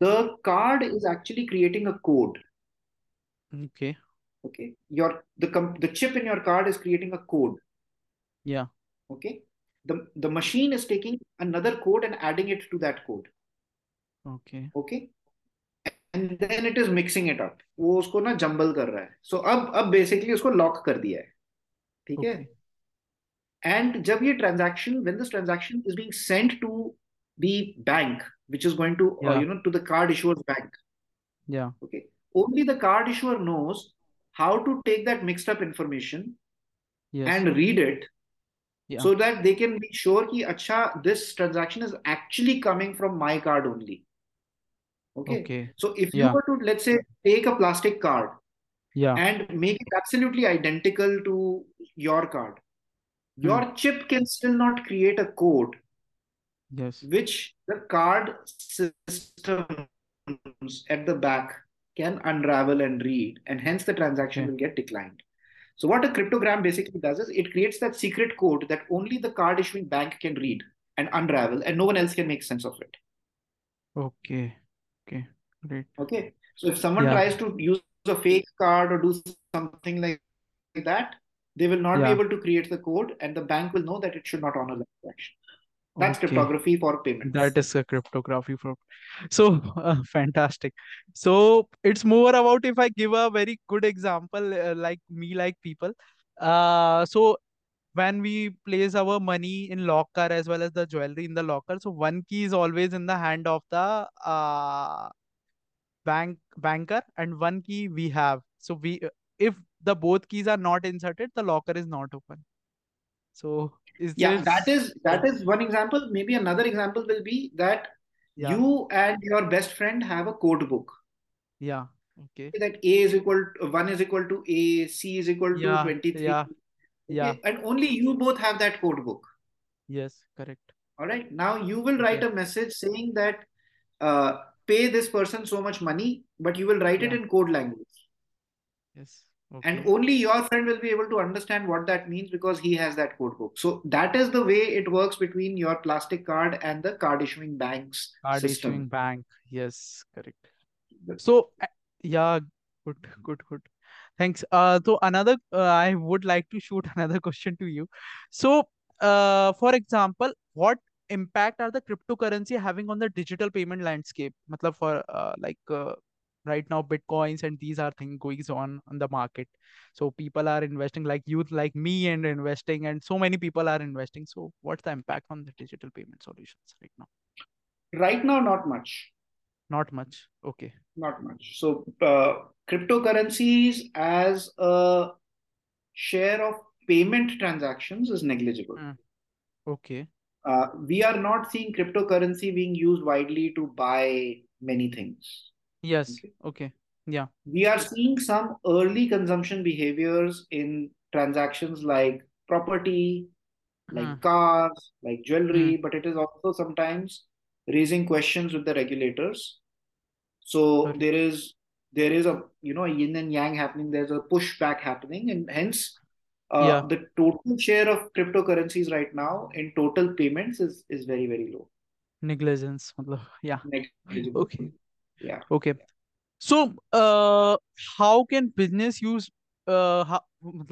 the 0.00 0.36
card 0.50 0.82
is 0.82 1.04
actually 1.14 1.46
creating 1.46 1.86
a 1.86 1.98
code. 1.98 2.44
Okay 3.54 3.96
Okay, 4.45 4.75
your 4.89 5.23
the 5.37 5.47
com 5.47 5.75
the 5.79 5.87
chip 5.87 6.15
in 6.15 6.25
your 6.25 6.39
card 6.39 6.67
is 6.67 6.77
creating 6.77 7.13
a 7.13 7.17
code. 7.17 7.55
Yeah. 8.43 8.65
Okay, 9.11 9.41
the 9.85 10.07
the 10.15 10.29
machine 10.29 10.73
is 10.73 10.85
taking 10.85 11.19
another 11.39 11.77
code 11.77 12.03
and 12.03 12.15
adding 12.15 12.49
it 12.49 12.59
to 12.71 12.79
that 12.79 13.05
code. 13.07 13.27
Okay. 14.27 14.71
Okay, 14.75 15.09
and 16.13 16.37
then 16.39 16.65
it 16.65 16.77
is 16.77 16.89
mixing 16.89 17.29
it 17.35 17.41
up. 17.41 17.61
वो 17.79 17.99
उसको 17.99 18.19
ना 18.19 18.37
jumble 18.37 18.75
कर 18.75 18.89
रहा 18.89 19.01
है. 19.01 19.15
So 19.33 19.39
अब 19.39 19.71
अब 19.75 19.91
basically 19.93 20.33
उसको 20.33 20.49
lock 20.49 20.81
कर 20.85 20.97
दिया 20.97 21.19
है. 21.19 21.33
ठीक 22.07 22.19
है? 22.25 22.35
Okay. 22.35 22.47
And 23.65 24.03
जब 24.03 24.23
ये 24.23 24.33
transaction, 24.33 25.03
when 25.03 25.17
this 25.17 25.29
transaction 25.29 25.83
is 25.89 25.95
being 25.95 26.11
sent 26.29 26.51
to 26.61 26.91
the 27.45 27.73
bank, 27.79 28.21
which 28.51 28.65
is 28.65 28.77
going 28.79 28.97
to, 28.97 29.05
uh, 29.05 29.29
Yeah. 29.29 29.39
you 29.39 29.49
know, 29.49 29.61
to 29.61 29.71
the 29.71 29.83
card 29.91 30.11
issuer's 30.11 30.43
bank, 30.43 30.69
Yeah. 31.47 31.71
okay, 31.83 32.01
only 32.35 32.67
the 32.69 32.77
card 32.77 33.07
issuer 33.07 33.39
knows 33.39 33.93
how 34.38 34.56
to 34.66 34.80
take 34.86 35.04
that 35.04 35.24
mixed 35.24 35.48
up 35.48 35.62
information 35.62 36.36
yes. 37.12 37.28
and 37.28 37.56
read 37.56 37.78
it 37.78 38.04
yeah. 38.86 39.00
so 39.00 39.14
that 39.14 39.42
they 39.42 39.54
can 39.54 39.78
be 39.78 39.88
sure 39.92 40.28
ki, 40.28 40.44
Acha, 40.44 41.02
this 41.02 41.34
transaction 41.34 41.82
is 41.82 41.94
actually 42.04 42.60
coming 42.60 42.94
from 42.94 43.18
my 43.18 43.38
card 43.38 43.66
only. 43.66 44.04
Okay. 45.16 45.40
okay. 45.40 45.70
So 45.76 45.92
if 45.96 46.14
yeah. 46.14 46.28
you 46.28 46.34
were 46.34 46.44
to, 46.46 46.64
let's 46.64 46.84
say, 46.84 46.98
take 47.26 47.46
a 47.46 47.56
plastic 47.56 48.00
card 48.00 48.30
yeah. 48.94 49.16
and 49.16 49.60
make 49.60 49.80
it 49.80 49.88
absolutely 49.96 50.46
identical 50.46 51.20
to 51.24 51.64
your 51.96 52.26
card, 52.28 52.60
mm. 53.40 53.44
your 53.44 53.64
hmm. 53.64 53.74
chip 53.74 54.08
can 54.08 54.24
still 54.24 54.52
not 54.52 54.84
create 54.84 55.18
a 55.18 55.26
code. 55.26 55.74
Yes. 56.72 57.02
Which 57.02 57.54
the 57.66 57.80
card 57.90 58.36
systems 58.46 59.88
at 60.88 61.06
the 61.06 61.14
back 61.14 61.64
can 61.98 62.20
unravel 62.24 62.80
and 62.80 63.04
read, 63.04 63.40
and 63.46 63.60
hence 63.60 63.84
the 63.84 63.94
transaction 63.94 64.44
Okay. 64.44 64.50
will 64.50 64.58
get 64.64 64.76
declined. 64.76 65.22
So 65.76 65.88
what 65.88 66.04
a 66.04 66.08
cryptogram 66.08 66.62
basically 66.62 67.00
does 67.00 67.20
is 67.20 67.28
it 67.28 67.52
creates 67.52 67.78
that 67.80 67.94
secret 67.96 68.36
code 68.36 68.66
that 68.68 68.86
only 68.90 69.18
the 69.18 69.30
card 69.30 69.60
issuing 69.60 69.84
bank 69.84 70.18
can 70.20 70.34
read 70.34 70.62
and 70.96 71.08
unravel, 71.12 71.62
and 71.64 71.78
no 71.78 71.84
one 71.84 71.96
else 71.96 72.14
can 72.14 72.26
make 72.26 72.42
sense 72.42 72.64
of 72.64 72.80
it. 72.80 72.96
Okay. 73.96 74.56
Okay. 75.06 75.26
Great. 75.66 75.86
Okay. 75.98 76.34
So 76.56 76.68
if 76.68 76.78
someone 76.78 77.04
Yeah. 77.04 77.12
tries 77.12 77.36
to 77.36 77.54
use 77.58 77.80
a 78.06 78.16
fake 78.16 78.50
card 78.62 78.92
or 78.92 78.98
do 78.98 79.12
something 79.54 80.00
like 80.00 80.20
that, 80.90 81.14
they 81.56 81.68
will 81.68 81.84
not 81.86 82.02
be 82.04 82.10
able 82.16 82.28
to 82.28 82.40
create 82.46 82.70
the 82.70 82.78
code, 82.78 83.14
and 83.20 83.36
the 83.36 83.46
bank 83.54 83.72
will 83.72 83.82
know 83.82 84.00
that 84.00 84.16
it 84.16 84.26
should 84.26 84.40
not 84.48 84.56
honor 84.56 84.76
the 84.76 84.86
transaction. 85.00 85.34
That's 85.98 86.18
Okay. 86.18 86.26
cryptography 86.26 86.76
for 86.76 87.02
payments. 87.02 87.34
That 87.34 87.58
is 87.58 87.74
a 87.74 87.84
cryptography 87.84 88.56
for 88.56 88.74
so 89.30 89.60
uh, 89.76 89.96
fantastic. 90.12 90.74
So 91.14 91.68
it's 91.82 92.04
more 92.04 92.30
about 92.30 92.64
if 92.64 92.78
I 92.78 92.88
give 92.90 93.12
a 93.12 93.30
very 93.30 93.58
good 93.68 93.84
example, 93.84 94.54
uh, 94.54 94.74
like 94.74 95.00
me, 95.10 95.34
like 95.34 95.56
people. 95.62 95.92
Uh, 96.40 97.04
so 97.06 97.36
when 97.94 98.22
we 98.22 98.50
place 98.66 98.94
our 98.94 99.18
money 99.20 99.70
in 99.70 99.86
locker 99.86 100.28
as 100.30 100.48
well 100.48 100.62
as 100.62 100.72
the 100.72 100.86
jewelry 100.86 101.24
in 101.24 101.34
the 101.34 101.42
locker, 101.42 101.78
so 101.80 101.90
one 101.90 102.22
key 102.28 102.44
is 102.44 102.52
always 102.52 102.92
in 102.92 103.06
the 103.06 103.16
hand 103.18 103.46
of 103.46 103.62
the 103.70 104.08
uh 104.24 105.08
bank 106.04 106.38
banker, 106.56 107.02
and 107.16 107.38
one 107.38 107.62
key 107.62 107.88
we 107.88 108.08
have. 108.10 108.40
So 108.58 108.74
we 108.74 109.00
if 109.38 109.54
the 109.82 109.94
both 109.96 110.28
keys 110.28 110.48
are 110.48 110.56
not 110.56 110.84
inserted, 110.84 111.30
the 111.34 111.42
locker 111.42 111.72
is 111.72 111.86
not 111.86 112.10
open. 112.14 112.44
So 113.32 113.72
is 113.98 114.14
Yeah, 114.16 114.36
there 114.36 114.44
that 114.44 114.68
is 114.68 114.94
that 115.04 115.26
some- 115.26 115.34
is 115.34 115.44
one 115.44 115.62
example. 115.62 116.08
Maybe 116.10 116.34
another 116.34 116.64
example 116.64 117.04
will 117.06 117.22
be 117.22 117.52
that 117.56 117.88
yeah 118.36 118.50
you 118.54 118.86
and 118.90 119.18
your 119.22 119.46
best 119.54 119.72
friend 119.78 120.02
have 120.04 120.26
a 120.28 120.34
code 120.46 120.68
book. 120.72 120.92
yeah 121.68 121.86
okay 122.24 122.50
That 122.62 122.76
A 122.90 122.94
is 123.06 123.14
equal 123.18 123.40
to 123.58 123.70
one 123.76 123.88
is 123.94 124.00
equal 124.04 124.26
to 124.32 124.42
A, 124.56 124.86
C 124.96 125.18
is 125.18 125.30
equal 125.34 125.54
to 125.54 125.60
yeah 125.66 125.82
23. 125.82 126.22
yeah 126.28 126.44
yeah 127.08 127.30
Okay, 127.30 127.40
and 127.50 127.64
only 127.72 127.88
you 127.88 128.14
both 128.22 128.38
have 128.46 128.58
that 128.64 128.80
code 128.80 129.04
book. 129.10 129.26
yes 130.00 130.18
correct 130.36 130.74
All 131.02 131.06
right. 131.08 131.28
Now 131.40 131.50
you 131.70 131.80
will 131.86 131.98
write 132.04 132.22
Okay. 132.24 132.32
a 132.32 132.36
message 132.36 132.72
saying 132.76 133.12
that 133.18 133.42
uh, 134.00 134.30
pay 134.70 134.80
this 134.94 135.08
person 135.08 135.46
so 135.50 135.60
much 135.66 135.80
money, 135.88 136.08
but 136.46 136.58
you 136.62 136.66
will 136.70 136.80
write 136.86 137.04
it 137.08 137.12
in 137.18 137.28
code 137.34 137.50
language. 137.56 138.00
yes 139.00 139.12
And 139.64 139.86
only 139.86 140.12
your 140.12 140.42
friend 140.44 140.66
will 140.66 140.78
be 140.78 140.90
able 140.90 141.08
to 141.08 141.20
understand 141.20 141.66
what 141.66 141.86
that 141.86 142.08
means 142.08 142.30
because 142.30 142.58
he 142.58 142.74
has 142.74 142.96
that 142.96 143.16
code 143.16 143.38
book. 143.38 143.52
So 143.56 143.80
that 143.86 144.14
is 144.14 144.30
the 144.30 144.44
way 144.44 144.56
it 144.56 144.90
works 144.90 145.16
between 145.16 145.56
your 145.56 145.76
plastic 145.76 146.26
card 146.26 146.58
and 146.62 146.82
the 146.82 146.92
card 146.92 147.22
issuing 147.22 147.56
bank's 147.56 148.12
card 148.22 148.42
system. 148.42 148.72
issuing 148.72 148.88
bank. 148.88 149.24
Yes 149.50 150.04
correct. 150.14 150.36
So 151.16 151.50
yeah 152.02 152.40
good 152.84 152.96
good 153.22 153.40
good. 153.48 153.62
Thanks. 154.18 154.44
Uh 154.52 154.80
so 154.84 154.98
another 155.00 155.36
uh, 155.52 155.62
i 155.62 155.94
would 155.94 156.24
like 156.24 156.48
to 156.50 156.60
shoot 156.60 156.86
another 156.96 157.18
question 157.18 157.56
to 157.56 157.66
you. 157.66 157.88
So 158.30 158.68
uh 159.00 159.54
for 159.54 159.74
example 159.74 160.32
what 160.52 160.78
impact 161.10 161.60
are 161.60 161.70
the 161.70 161.80
cryptocurrency 161.80 162.60
having 162.60 162.90
on 162.90 162.98
the 162.98 163.08
digital 163.08 163.50
payment 163.50 163.82
landscape? 163.82 164.34
Matlab 164.50 164.76
for 164.76 165.02
uh, 165.08 165.32
like 165.38 165.58
uh, 165.70 165.92
right 166.48 166.68
now 166.70 166.80
bitcoins 166.82 167.42
and 167.42 167.58
these 167.60 167.78
are 167.78 167.92
things 167.98 168.18
going 168.18 168.42
on 168.50 168.80
on 168.88 168.98
the 168.98 169.08
market 169.10 169.48
so 169.92 170.10
people 170.10 170.48
are 170.48 170.62
investing 170.64 171.04
like 171.04 171.22
youth 171.26 171.50
like 171.50 171.74
me 171.74 172.08
and 172.08 172.24
investing 172.26 172.86
and 172.86 173.02
so 173.02 173.18
many 173.18 173.36
people 173.36 173.68
are 173.68 173.80
investing 173.80 174.26
so 174.26 174.50
what's 174.62 174.82
the 174.82 174.90
impact 174.90 175.26
on 175.30 175.44
the 175.44 175.52
digital 175.62 175.90
payment 175.94 176.22
solutions 176.22 176.76
right 176.82 176.92
now 176.98 177.06
Right 177.94 178.22
now, 178.22 178.40
not 178.40 178.68
much. 178.68 179.12
not 179.70 179.92
much 179.92 180.26
okay 180.44 180.72
Not 180.96 181.22
much. 181.22 181.58
So 181.58 181.68
uh, 182.02 182.32
cryptocurrencies 182.70 183.90
as 183.94 184.50
a 184.58 185.10
share 185.92 186.44
of 186.46 186.54
payment 186.88 187.32
transactions 187.38 188.10
is 188.10 188.22
negligible. 188.22 188.76
Mm. 188.76 188.96
Okay. 189.74 190.08
Uh, 190.44 190.66
we 190.86 191.02
are 191.04 191.16
not 191.16 191.50
seeing 191.52 191.72
cryptocurrency 191.72 192.54
being 192.54 192.74
used 192.74 193.04
widely 193.10 193.52
to 193.54 193.66
buy 193.82 194.36
many 194.60 194.90
things. 194.90 195.52
Yes. 195.82 196.10
Okay. 196.18 196.32
Okay. 196.44 196.72
Yeah. 197.06 197.26
We 197.46 197.64
are 197.66 197.78
seeing 197.78 198.18
some 198.18 198.56
early 198.66 199.08
consumption 199.08 199.62
behaviors 199.62 200.46
in 200.50 200.90
transactions 201.12 201.82
like 201.82 202.22
property, 202.48 203.28
like 203.92 204.06
Mm. 204.08 204.20
cars, 204.20 204.92
like 205.02 205.22
jewelry, 205.24 205.76
but 205.76 205.94
it 205.94 206.04
is 206.04 206.16
also 206.16 206.52
sometimes 206.52 207.24
raising 207.66 208.04
questions 208.06 208.52
with 208.52 208.64
the 208.64 208.74
regulators. 208.74 209.60
So 210.40 210.92
there 210.98 211.14
is 211.14 211.54
there 211.92 212.12
is 212.12 212.26
a 212.26 212.42
you 212.60 212.74
know 212.74 212.84
a 212.84 212.90
yin 212.90 213.16
and 213.16 213.32
yang 213.32 213.54
happening. 213.54 213.90
There's 213.90 214.10
a 214.10 214.20
pushback 214.20 214.80
happening, 214.80 215.30
and 215.30 215.50
hence 215.50 215.98
uh, 216.50 216.64
Yeah. 216.66 216.80
the 216.88 216.98
total 217.16 217.56
share 217.58 217.88
of 217.88 218.12
cryptocurrencies 218.12 218.90
right 218.90 219.14
now 219.14 219.48
in 219.54 219.72
total 219.76 220.12
payments 220.14 220.60
is 220.60 220.84
is 220.90 221.06
very 221.06 221.26
very 221.26 221.50
low, 221.52 221.68
Negligence. 222.22 222.92
Yeah. 223.42 223.60
negligible. 223.64 224.42
Okay. 224.42 224.70
Yeah. 225.20 225.40
Okay. 225.50 225.74
So, 226.38 226.74
uh, 226.92 227.56
how 227.98 228.24
can 228.24 228.52
business 228.56 229.02
use 229.02 229.30
uh, 229.66 230.04
how, 230.04 230.20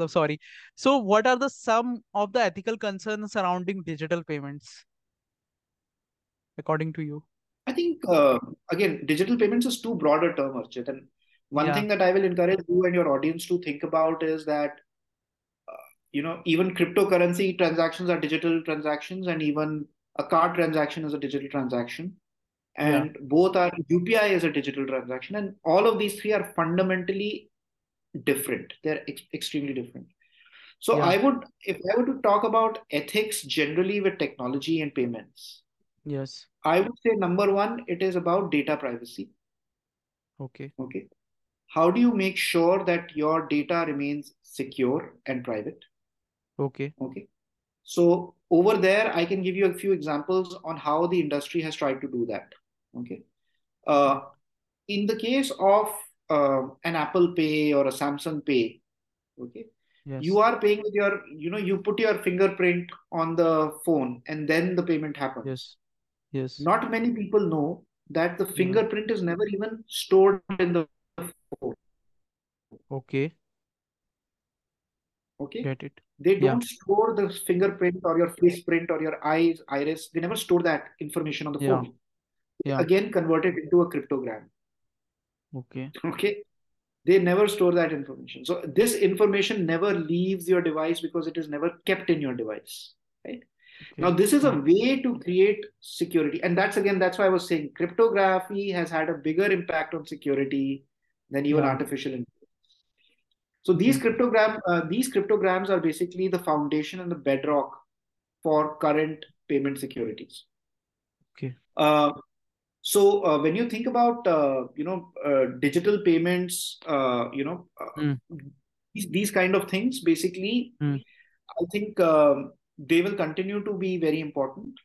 sorry. 0.06 0.40
So, 0.74 0.98
what 0.98 1.26
are 1.26 1.36
the 1.36 1.48
some 1.50 2.02
of 2.14 2.32
the 2.32 2.40
ethical 2.40 2.76
concerns 2.78 3.32
surrounding 3.32 3.82
digital 3.82 4.24
payments, 4.24 4.84
according 6.58 6.92
to 6.94 7.02
you? 7.02 7.22
I 7.66 7.72
think 7.72 8.02
uh, 8.08 8.38
again, 8.70 9.04
digital 9.06 9.36
payments 9.36 9.66
is 9.66 9.80
too 9.80 9.94
broad 9.96 10.24
a 10.24 10.32
term, 10.34 10.54
Archit. 10.54 10.88
And 10.88 11.06
one 11.48 11.66
Yeah. 11.66 11.74
thing 11.74 11.88
that 11.88 12.00
I 12.00 12.12
will 12.12 12.24
encourage 12.24 12.60
you 12.68 12.84
and 12.84 12.94
your 12.94 13.12
audience 13.12 13.46
to 13.46 13.58
think 13.58 13.82
about 13.82 14.22
is 14.22 14.44
that 14.46 14.80
uh, 15.68 15.86
you 16.12 16.22
know 16.22 16.40
even 16.44 16.74
cryptocurrency 16.74 17.58
transactions 17.58 18.08
are 18.08 18.20
digital 18.20 18.62
transactions, 18.62 19.26
and 19.26 19.42
even 19.42 19.86
a 20.16 20.24
card 20.24 20.54
transaction 20.54 21.04
is 21.04 21.12
a 21.12 21.18
digital 21.18 21.48
transaction, 21.50 22.16
Yeah. 22.78 22.84
and 23.02 23.16
both 23.22 23.56
are 23.56 23.70
UPI 23.90 24.30
is 24.30 24.44
a 24.44 24.50
digital 24.52 24.86
transaction, 24.86 25.36
and 25.36 25.54
all 25.64 25.86
of 25.86 25.98
these 25.98 26.20
three 26.20 26.32
are 26.32 26.52
fundamentally 26.54 27.50
different. 28.24 28.72
They're 28.84 29.02
ex 29.08 29.22
extremely 29.34 29.74
different. 29.74 30.08
So 30.78 30.96
Yeah. 30.96 31.04
I 31.04 31.16
would, 31.16 31.44
if 31.62 31.76
I 31.76 32.00
were 32.00 32.06
to 32.06 32.20
talk 32.22 32.44
about 32.44 32.80
ethics 32.90 33.42
generally 33.42 34.00
with 34.00 34.18
technology 34.18 34.82
and 34.82 34.94
payments, 34.94 35.62
Yes. 36.04 36.46
I 36.64 36.80
would 36.80 36.98
say 37.04 37.16
number 37.16 37.52
one, 37.52 37.84
it 37.88 38.02
is 38.02 38.14
about 38.14 38.52
data 38.52 38.76
privacy. 38.76 39.30
Okay. 40.40 40.72
Okay. 40.78 41.08
How 41.68 41.90
do 41.90 42.00
you 42.00 42.12
make 42.14 42.36
sure 42.36 42.84
that 42.84 43.16
your 43.16 43.46
data 43.48 43.84
remains 43.86 44.34
secure 44.42 45.14
and 45.26 45.42
private? 45.44 45.84
Okay. 46.58 46.92
Okay. 47.00 47.26
So 47.82 48.34
over 48.50 48.76
there, 48.76 49.14
I 49.14 49.24
can 49.24 49.42
give 49.42 49.56
you 49.56 49.66
a 49.66 49.74
few 49.74 49.92
examples 49.92 50.56
on 50.64 50.76
how 50.76 51.06
the 51.06 51.20
industry 51.20 51.60
has 51.62 51.74
tried 51.74 52.00
to 52.02 52.08
do 52.08 52.26
that. 52.26 52.52
Okay. 52.98 53.22
Uh, 53.86 54.20
in 54.88 55.06
the 55.06 55.16
case 55.16 55.50
of 55.58 55.88
uh, 56.30 56.62
an 56.84 56.96
Apple 56.96 57.32
Pay 57.34 57.72
or 57.72 57.86
a 57.86 57.92
Samsung 57.92 58.44
Pay, 58.44 58.80
okay, 59.40 59.66
Yes. 60.04 60.22
you 60.22 60.38
are 60.38 60.60
paying 60.60 60.82
with 60.82 60.94
your, 60.94 61.26
you 61.26 61.50
know, 61.50 61.58
you 61.58 61.78
put 61.78 61.98
your 61.98 62.18
fingerprint 62.22 62.90
on 63.10 63.34
the 63.34 63.76
phone 63.84 64.22
and 64.26 64.48
then 64.48 64.76
the 64.76 64.82
payment 64.82 65.16
happens. 65.16 65.46
Yes. 65.46 65.76
Yes. 66.32 66.60
Not 66.60 66.90
many 66.90 67.10
people 67.12 67.40
know 67.40 67.84
that 68.10 68.38
the 68.38 68.44
Yeah. 68.46 68.52
fingerprint 68.52 69.10
is 69.10 69.22
never 69.22 69.44
even 69.46 69.82
stored 69.88 70.42
in 70.60 70.72
the 70.72 70.86
phone. 71.16 71.74
Okay. 72.90 73.34
Okay. 75.40 75.62
Get 75.62 75.82
it. 75.82 76.00
They 76.18 76.36
don't 76.38 76.62
store 76.62 77.14
the 77.16 77.28
fingerprint 77.46 78.00
or 78.04 78.16
your 78.16 78.30
face 78.30 78.62
print 78.62 78.90
or 78.90 79.02
your 79.02 79.22
eyes, 79.26 79.60
iris. 79.68 80.08
They 80.10 80.20
never 80.20 80.36
store 80.36 80.62
that 80.62 80.84
information 81.00 81.46
on 81.48 81.52
the 81.52 81.60
Yeah. 81.60 81.82
phone. 81.82 81.94
Yeah. 82.64 82.80
again 82.80 83.12
convert 83.12 83.44
it 83.44 83.54
into 83.62 83.82
a 83.82 83.90
cryptogram. 83.90 84.44
Okay. 85.54 85.90
Okay. 86.04 86.42
They 87.04 87.18
never 87.20 87.46
store 87.46 87.72
that 87.74 87.92
information. 87.92 88.44
So 88.44 88.62
this 88.66 88.94
information 88.94 89.64
never 89.64 89.94
leaves 89.94 90.48
your 90.48 90.60
device 90.60 91.00
because 91.00 91.28
it 91.28 91.36
is 91.36 91.48
never 91.48 91.70
kept 91.86 92.10
in 92.10 92.20
your 92.20 92.34
device. 92.34 92.94
Right. 93.24 93.42
Now, 93.96 94.10
this 94.10 94.32
is 94.32 94.44
a 94.44 94.50
way 94.50 95.00
to 95.02 95.18
create 95.20 95.64
security. 95.80 96.42
And 96.42 96.58
that's 96.58 96.76
again, 96.78 96.98
that's 96.98 97.18
why 97.18 97.26
I 97.26 97.28
was 97.28 97.46
saying 97.46 97.72
cryptography 97.76 98.70
has 98.72 98.90
had 98.90 99.08
a 99.08 99.14
bigger 99.14 99.44
impact 99.52 99.94
on 99.94 100.04
security 100.06 100.84
than 101.30 101.46
even 101.46 101.62
Yeah. 101.62 101.70
artificial 101.70 102.12
intelligence. 102.12 102.32
So 103.62 103.72
these 103.72 103.98
Okay. 103.98 104.08
cryptogram, 104.08 104.58
uh, 104.66 104.80
these 104.88 105.08
cryptograms 105.12 105.70
are 105.70 105.80
basically 105.80 106.28
the 106.28 106.38
foundation 106.40 107.00
and 107.00 107.10
the 107.10 107.16
bedrock 107.16 107.80
for 108.42 108.76
current 108.78 109.24
payment 109.48 109.78
securities. 109.78 110.44
Okay. 111.36 111.54
Uh, 111.76 112.12
so 112.92 113.00
uh, 113.26 113.38
when 113.44 113.56
you 113.58 113.68
think 113.68 113.86
about 113.90 114.26
uh, 114.28 114.66
you 114.76 114.84
know 114.88 114.98
uh, 115.28 115.46
digital 115.60 115.96
payments, 116.08 116.78
uh, 116.86 117.24
you 117.32 117.44
know 117.44 117.66
uh, 117.80 117.94
Mm. 118.00 118.18
these, 118.94 119.08
these 119.16 119.30
kind 119.30 119.56
of 119.58 119.68
things, 119.68 120.00
basically, 120.08 120.74
Mm. 120.80 121.00
I 121.62 121.64
think 121.72 121.98
um, 122.00 122.52
they 122.90 123.00
will 123.02 123.16
continue 123.22 123.64
to 123.64 123.72
be 123.72 123.96
very 124.04 124.20
important. 124.20 124.84